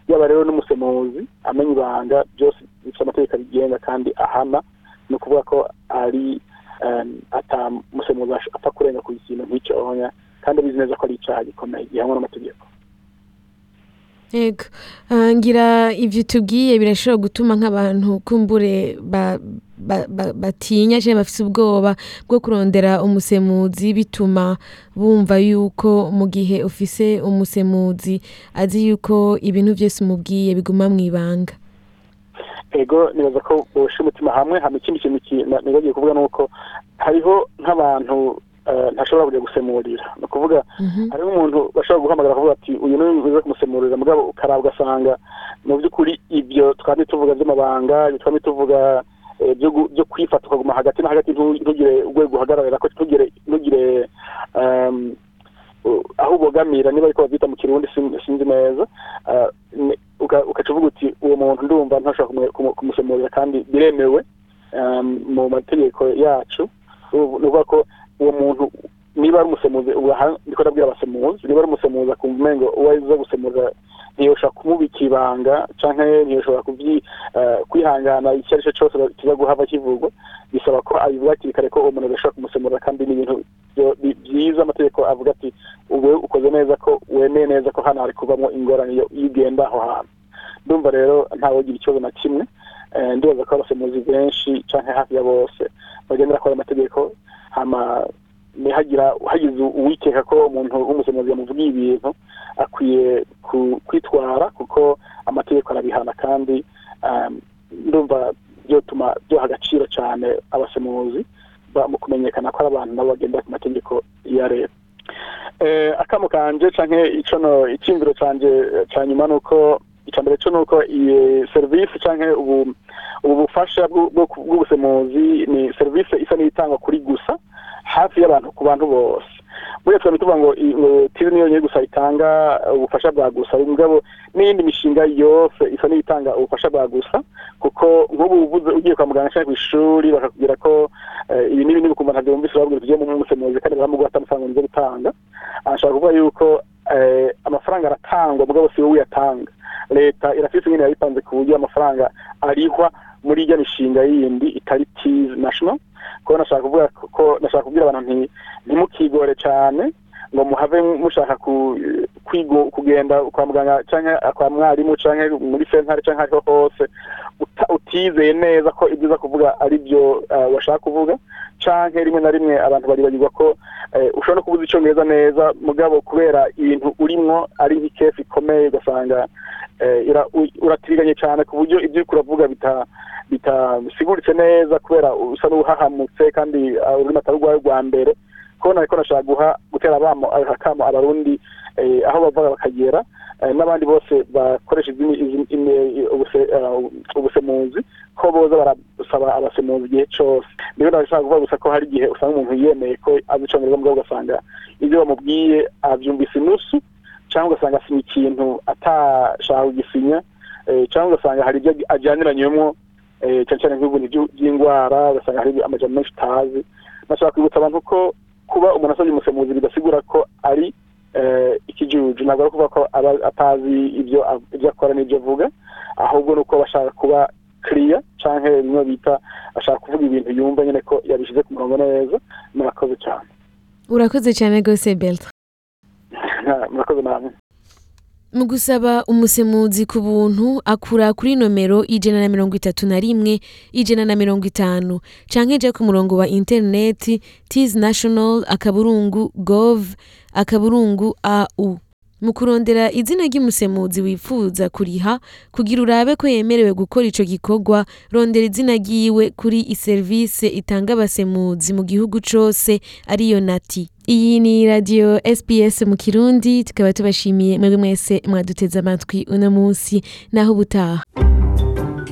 Yaba 0.09 0.27
rero 0.29 0.45
n'umusemuzi 0.45 1.27
amenya 1.45 1.73
ibanga 1.73 2.19
byose 2.37 2.59
bifite 2.85 3.03
amategeko 3.03 3.35
abigenga 3.37 3.79
kandi 3.79 4.11
ahana. 4.17 4.63
Ni 5.09 5.17
ukuvuga 5.17 5.43
ko 5.43 5.59
ari 5.89 6.41
um, 6.85 7.09
ata 7.31 7.71
musemuzi 7.93 8.33
ash- 8.33 8.53
apfa 8.53 8.71
kurenga 8.71 9.01
ku 9.01 9.13
kintu 9.27 9.45
nk'icyo 9.47 9.75
kandi 10.41 10.61
abizi 10.61 10.79
neza 10.79 10.97
ko 10.97 11.05
ari 11.07 11.15
icyaha 11.15 11.45
gikomeye 11.45 11.85
gihanwa 11.93 12.15
n'amategeko. 12.17 12.67
Ah, 15.11 15.35
ngira 15.35 15.93
ivyo 15.93 16.23
tubwiye 16.23 16.79
birashobora 16.79 17.17
gutuma 17.23 17.53
nk'abantu 17.59 18.21
kumbure 18.25 18.95
ba, 19.03 19.39
ba, 19.77 20.07
ba, 20.09 20.33
batinya 20.33 21.03
canke 21.03 21.19
bafise 21.19 21.43
ubwoba 21.43 21.97
bwo 22.31 22.39
kurondera 22.41 23.03
umusemuzi 23.03 23.91
bituma 23.93 24.55
bumva 24.95 25.35
yuko 25.43 26.15
mu 26.15 26.31
gihe 26.31 26.63
ufise 26.63 27.19
umusemuzi 27.21 28.23
azi 28.55 28.87
yuko 28.89 29.35
ibintu 29.43 29.75
vyose 29.75 29.99
umubwiye 30.05 30.55
biguma 30.55 30.87
mw'ibanga. 30.89 31.59
Ego 32.73 33.11
nibaza 33.15 33.41
ko 33.41 33.67
bosha 33.75 34.03
umutima 34.03 34.31
hamwe 34.33 34.61
hama 34.61 34.77
ikindi 34.79 35.01
kintu 35.01 35.45
nibagiye 35.65 35.93
kuvuga 35.93 36.15
ni 36.15 36.21
uko 36.25 36.49
hariho 36.99 37.49
nk'abantu 37.59 38.41
eh, 38.67 38.93
ntashobora 38.93 39.25
kujya 39.27 39.41
gusemurira. 39.41 40.05
Ni 40.21 40.25
ukuvuga 40.25 40.63
Mhm. 40.81 41.11
hariho 41.11 41.29
umuntu 41.31 41.71
bashobora 41.75 42.03
guhamagara 42.05 42.33
akavuga 42.35 42.53
ati 42.53 42.73
uyu 42.77 42.97
ni 42.99 43.21
uza 43.25 43.41
kumusemurira. 43.43 43.97
Mugabo 43.97 44.23
ukaraba 44.31 44.61
ugasanga 44.61 45.17
mu 45.65 45.77
by'ukuri 45.81 46.21
ibyo 46.31 46.75
twari 46.79 47.07
tuvuga 47.07 47.35
by'amabanga 47.35 48.09
ibyo 48.13 48.19
twari 48.21 48.41
tuvuga 48.41 49.03
eh, 49.41 49.57
byo 49.57 50.05
kwifata 50.05 50.47
ukaguma 50.47 50.75
hagati 50.77 51.03
na 51.03 51.09
hagati 51.09 51.33
ntu- 51.33 51.57
ntugire 51.65 52.03
urwego 52.05 52.37
uhagararira 52.37 52.79
ko 52.79 52.87
ntugire 52.93 54.09
aho 56.19 56.35
ubogamira. 56.37 56.93
Niba 56.93 57.07
ariko 57.07 57.23
babyita 57.23 57.49
mu 57.49 57.57
kirundi 57.57 57.89
sin- 57.95 58.13
sinzi 58.27 58.45
neza 58.45 58.85
uh, 59.27 59.49
ni- 59.73 59.97
uka- 60.21 60.45
ukaca 60.45 60.71
uvuga 60.73 60.87
uti 60.87 61.10
uwo 61.41 61.49
muntu 61.57 61.65
ndumva 61.65 62.01
ntashobora 62.01 62.29
kumu- 62.29 62.53
kumu- 62.53 62.75
kumusemurira 62.75 63.29
kandi 63.29 63.65
biremewe 63.73 64.23
um, 64.73 65.25
mu 65.35 65.49
mategeko 65.49 66.09
yacu. 66.09 66.69
Ni 67.13 67.19
ukuvuga 67.21 67.65
ko 67.65 67.85
uwo 68.21 68.33
muntu 68.33 68.71
niba 69.17 69.41
ari 69.41 69.49
umusemuzi 69.49 69.91
ndiko 70.47 70.63
ndabwira 70.63 70.87
abasemuzi 70.87 71.47
niba 71.47 71.61
ari 71.61 71.69
umusemuzi 71.69 72.11
akumva 72.13 72.39
umengo 72.43 72.67
uwo 72.77 72.91
aza 72.91 73.17
gusemurira 73.17 73.71
ntiyoshobora 74.19 74.55
kumubika 74.61 74.99
ibanga 75.05 75.67
canke 75.81 76.25
ntiyoshobora 76.25 76.63
eh, 77.35 77.59
kwihangana 77.69 78.35
icyo 78.35 78.55
ari 78.55 78.63
cyo 78.63 78.73
cyose 78.73 78.95
kiza 79.17 79.35
guhava 79.35 79.67
kivugwa. 79.67 80.11
Bisaba 80.53 80.83
ko 80.83 80.99
abivuga 81.01 81.31
hakiri 81.31 81.53
kare 81.53 81.69
ko 81.69 81.81
uwo 81.81 81.91
muntu 81.91 82.07
adashobora 82.07 82.35
kumusemurira 82.35 82.79
kandi 82.81 83.07
ni 83.07 83.13
ibintu 83.13 83.43
byiza 84.23 84.63
amategeko 84.63 85.07
avuga 85.07 85.31
ati 85.31 85.53
ubu 85.91 86.09
ukoze 86.27 86.51
neza 86.51 86.77
ko 86.77 87.01
wemeye 87.09 87.47
neza 87.47 87.71
ko 87.71 87.83
hano 87.83 88.01
hari 88.01 88.13
kuvamo 88.13 88.51
ingorane 88.53 88.93
iyo 88.93 89.07
ugenda 89.11 89.67
aho 89.67 89.79
hantu. 89.81 90.11
Ndumva 90.67 90.91
rero 90.91 91.29
ntawogira 91.39 91.77
ikibazo 91.77 92.01
na 92.01 92.11
kimwe 92.11 92.45
Eh, 92.95 93.15
ndibaza 93.17 93.45
ko 93.47 93.55
abasemuzi 93.55 94.01
benshi 94.03 94.65
canke 94.67 94.91
hafi 94.91 95.15
ya 95.15 95.23
bose 95.23 95.63
bagendera 96.09 96.39
kuri 96.43 96.51
ayo 96.51 96.57
mategeko 96.59 97.13
hama 97.51 98.03
nihagira 98.59 99.15
hagize 99.27 99.63
uwikeka 99.63 100.23
ko 100.27 100.47
umuntu 100.51 100.75
w'umusemuzi 100.89 101.31
yamuvugiye 101.31 101.69
ibintu 101.71 102.11
akwiye 102.59 103.23
kwitwara 103.87 104.51
kuko 104.51 104.99
amategeko 105.27 105.71
arabihana 105.73 106.13
kandi 106.19 106.65
um, 107.07 107.39
ndumva 107.71 108.33
byotuma 108.67 109.15
byoha 109.31 109.45
agaciro 109.47 109.87
cyane 109.87 110.27
abasemuzi 110.51 111.23
ba- 111.75 111.87
mu 111.89 111.95
kumenyekana 111.99 112.51
ko 112.51 112.59
ari 112.59 112.69
abantu 112.75 112.95
nabo 112.99 113.09
bagendera 113.15 113.43
ku 113.47 113.51
mategeko 113.55 114.03
ya 114.27 114.49
leta. 114.51 114.73
Eh, 115.63 115.95
akamo 115.99 116.27
kanje 116.29 116.67
iciyumviro 117.75 118.15
canje 118.19 118.49
eh, 118.51 118.87
ca 118.91 119.07
nyuma 119.07 119.27
nuko 119.31 119.79
ica 120.00 120.00
mbere 120.23 120.37
co 120.37 120.51
nuko 120.51 120.83
iyi 120.85 121.47
serivisi 121.55 121.99
canke 121.99 122.31
ubu 122.33 122.75
bufasha 123.25 123.89
bw'ubusemuzi 123.89 125.47
ni 125.47 125.73
serivisi 125.79 126.17
isa 126.23 126.37
n'itangwa 126.37 126.79
kuri 126.79 126.99
gusa 127.01 127.39
hafi 127.85 128.21
y'abantu 128.23 128.53
ku 128.53 128.65
bantu 128.65 128.87
bose. 128.87 129.27
Buriya 129.85 129.99
twari 130.01 130.19
tuvuga 130.19 130.37
ngo 130.39 130.51
i- 130.55 130.75
ngo 130.77 131.09
tizi 131.15 131.31
niyo 131.35 131.49
nyine 131.49 131.61
gusa 131.61 131.83
itanga 131.83 132.61
ubufasha 132.75 133.13
bwa 133.13 133.31
gusa. 133.31 133.59
Mugabo 133.59 134.03
n'iyindi 134.35 134.63
mishinga 134.63 135.05
yose 135.05 135.65
isa 135.75 135.89
n'itanga 135.89 136.37
ubufasha 136.37 136.71
bwa 136.71 136.87
gusa 136.89 137.21
kuko 137.61 138.07
nk'ubu 138.13 138.45
uvuze 138.45 138.71
ugiye 138.71 138.95
kwa 138.95 139.07
muganga 139.07 139.31
cyangwa 139.33 139.47
ku 139.47 139.53
ishuri 139.53 140.13
bakakubwira 140.13 140.57
ko 140.57 140.91
eh, 141.29 141.53
ibi 141.53 141.65
n'ibi 141.65 141.81
n'ibi 141.81 141.93
ukumva 141.97 142.13
ntabyo 142.13 142.33
wumvise 142.33 142.55
babwira 142.59 142.81
tugiye 142.81 142.97
mu 142.97 143.19
musemuzi 143.19 143.61
kandi 143.61 143.77
baramuguha 143.77 144.11
amafaranga 144.15 144.49
nzo 144.49 144.63
gutanga. 144.63 145.11
Ashobora 145.65 145.95
kuvuga 145.99 146.13
yuko 146.19 146.47
eh, 146.95 147.29
amafaranga 147.45 147.87
aratangwa 147.89 148.47
mugabo 148.47 148.69
si 148.75 148.81
wowe 148.83 148.93
uyatanga. 149.03 149.51
Leta 149.91 150.35
irafise 150.35 150.71
nyine 150.71 150.83
yabipanze 150.83 151.21
ku 151.21 151.37
buryo 151.37 151.57
amafaranga 151.57 152.11
arihwa 152.41 152.91
muri 153.25 153.43
irya 153.45 153.57
mishinga 153.57 154.03
yindi 154.05 154.49
itari 154.49 154.87
tizi 155.03 155.37
national. 155.37 155.79
Ko 156.25 156.39
nashaka 156.39 157.63
kubwira 157.63 157.89
abantu 157.89 158.01
nti 158.15 158.31
ntimukigore 158.67 159.35
cyane 159.35 159.93
ngo 160.35 160.45
muhave 160.45 160.83
mushaka 160.83 161.37
kugenda 162.71 163.21
kwa 163.23 163.47
muganga 163.47 163.83
canke 163.91 164.15
kwa 164.35 164.51
mwarimu 164.51 164.97
canke 164.97 165.29
muri 165.45 165.67
sentare 165.71 166.03
canke 166.03 166.23
ariho 166.23 166.41
hose 166.47 166.85
utizeye 167.69 168.33
neza 168.33 168.71
ko 168.71 168.89
ibyo 168.89 169.09
uza 169.09 169.19
kuvuga 169.19 169.61
ari 169.61 169.79
byo 169.79 170.13
uh, 170.31 170.55
washaka 170.55 170.79
kuvuga 170.79 171.19
canke 171.65 172.05
rimwe 172.05 172.21
na 172.21 172.31
rimwe 172.31 172.61
abantu 172.61 172.89
baribagirwa 172.89 173.31
ko 173.31 173.55
eh, 173.93 174.11
ushobora 174.15 174.35
no 174.35 174.43
kuvuza 174.43 174.65
icongereza 174.65 175.05
neza 175.05 175.53
mugabo 175.61 176.01
kubera 176.01 176.47
ibintu 176.57 176.95
urimwo 176.99 177.49
ari 177.59 177.77
nk'ikesi 177.77 178.23
ikomeye 178.23 178.69
ugasanga 178.69 179.27
eh, 179.81 180.07
uratiriganye 180.63 181.15
cyane 181.15 181.45
ku 181.45 181.57
buryo 181.57 181.81
ibyo 181.81 182.01
uriko 182.01 182.13
uravuga 182.17 182.49
bita 182.49 182.87
bitasiguritse 183.31 184.33
neza 184.33 184.79
kubera 184.79 185.15
usa 185.15 185.49
n'uhahamutse 185.49 186.31
kandi 186.31 186.79
uh, 186.79 186.99
ururimi 187.01 187.19
atari 187.19 187.37
urwawe 187.39 187.59
rwa 187.59 187.83
mbere. 187.83 188.13
Ko 188.61 188.73
nariko 188.73 188.97
nashaka 188.97 189.23
guha 189.23 189.57
gutera 189.73 189.97
akamo 189.97 190.85
abarundi 190.85 191.41
eh, 191.77 192.03
aho 192.09 192.31
bava 192.31 192.51
bakagera 192.51 193.05
eh, 193.43 193.55
n'abandi 193.57 193.87
bose 193.87 194.25
bakoresha 194.29 194.93
eh, 194.93 195.07
ubusemuzi 197.17 197.81
ko 198.17 198.33
boza 198.33 198.57
barasaba 198.57 199.35
abasemuzi 199.35 199.85
igihe 199.87 200.07
cose 200.13 200.47
rero 200.77 200.91
ndashaka 200.91 201.23
kuvuga 201.23 201.41
gusa 201.41 201.57
ko 201.57 201.71
hari 201.71 201.87
igihe 201.87 202.07
usanga 202.07 202.37
umuntu 202.37 202.55
yemeye 202.55 202.97
ko 202.97 203.11
azi 203.29 203.45
icongereza 203.45 203.77
mugabo 203.77 203.97
ugasanga 203.97 204.37
ibyo 204.81 204.99
bamubwiye 204.99 205.69
avyumvise 205.83 206.39
inusu 206.39 206.77
cyangwa 207.33 207.53
ugasanga 207.57 207.81
asinya 207.81 208.01
ikintu 208.01 208.61
atashaka 208.67 209.65
kugisinya 209.65 210.19
cyangwa 210.93 211.15
ugasanga 211.17 211.45
hari 211.45 211.59
ibyo 211.59 211.73
ajyaniranyemo 211.89 212.75
cyane 213.21 213.61
cyane 213.61 213.75
nk'ibintu 213.77 214.29
by'indwara 214.37 215.13
ugasanga 215.13 215.41
hari 215.41 215.63
amajambo 215.63 215.95
menshi 215.97 216.13
utazi 216.13 216.61
nashaka 217.09 217.33
kwibutsa 217.33 217.57
abantu 217.59 217.81
ko 217.81 217.99
kuba 218.51 218.75
umuntu 218.75 218.93
asabye 218.95 219.13
umusemuzi 219.13 219.55
bidasigura 219.55 219.99
ko 220.03 220.19
ari 220.43 220.75
eh, 221.15 221.55
ikijuju. 221.71 222.25
Ntabwo 222.25 222.43
ari 222.43 222.49
ukuvuga 222.51 222.69
ko 222.69 222.81
aba 222.93 223.11
atazi 223.31 223.77
ibyo 224.01 224.21
akora 224.71 224.95
n'ibyo 224.95 225.17
avuga 225.23 225.47
ahubwo 225.97 226.35
ni 226.35 226.41
uko 226.41 226.55
bashaka 226.63 226.91
kuba 226.91 227.19
kiriya 227.65 227.99
canke 228.23 228.51
bimwe 228.63 228.85
bita 228.85 229.19
ashaka 229.59 229.79
kuvuga 229.79 230.05
ibintu 230.07 230.31
yumva 230.31 230.65
nyine 230.65 230.81
ko 230.81 230.95
yabishyize 231.05 231.43
ku 231.43 231.55
murongo 231.55 231.77
neza. 231.77 232.17
Murakoze 232.55 232.97
cyane. 233.05 233.29
Urakoze 233.89 234.31
cyane 234.39 234.61
rwose 234.63 234.95
Bertrand. 234.95 235.35
Murakoze 236.73 237.03
namwe 237.03 237.31
mu 238.33 238.45
gusaba 238.47 239.05
umusemuzi 239.11 239.87
ku 239.87 240.01
buntu 240.01 240.63
akura 240.65 241.13
kuri 241.13 241.35
nomero 241.37 241.83
ijana 241.87 242.21
na 242.21 242.29
mirongo 242.29 242.57
itatu 242.57 242.87
na 242.87 243.01
rimwe 243.01 243.41
ijana 243.73 244.05
na 244.05 244.15
mirongo 244.17 244.47
itanu. 244.47 245.01
Canke 245.27 245.55
ija 245.55 245.73
ku 245.73 245.83
murongo 245.85 246.17
wa 246.17 246.29
interineti 246.29 247.21
tis 247.49 247.75
national 247.75 248.45
akaburungu 248.49 249.33
gov 249.35 249.95
akaburungu 250.33 251.17
au 251.23 251.79
mu 252.21 252.33
kurondera 252.33 252.93
izina 252.93 253.25
ry'umusemuzi 253.27 254.01
wifuza 254.03 254.69
kuriha 254.69 255.21
kugira 255.53 255.83
urabe 255.83 256.17
ko 256.17 256.29
yemerewe 256.29 256.73
gukora 256.75 257.07
ico 257.07 257.25
gikorwa 257.25 257.87
rondera 258.13 258.47
izina 258.47 258.75
ryiwe 258.77 259.31
kuri 259.31 259.61
iserivise 259.69 260.49
itanga 260.49 260.93
abasemuzi 260.93 261.73
mu 261.73 261.83
gihugu 261.85 262.21
cose 262.21 262.81
ariyo 263.07 263.41
nati. 263.41 263.89
Iyi 264.09 264.41
ni 264.41 264.67
radiyo 264.67 265.21
sps 265.37 265.83
mu 265.87 265.97
kirundi 265.97 266.65
tukaba 266.65 266.93
tubashimiye 266.93 267.59
mwebwe 267.59 267.77
mwese 267.77 268.23
mwaduteze 268.29 268.79
amatwi 268.79 269.27
uno 269.31 269.51
munsi. 269.51 270.03
Naho 270.33 270.53
ubutaha. 270.53 271.03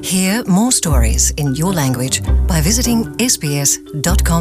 Hear 0.02 0.44
more 0.46 0.70
stories 0.72 1.32
in 1.36 1.54
your 1.56 1.74
language 1.74 2.20
by 2.46 2.60
visiting 2.62 3.04
sbs.com.au. 3.18 4.38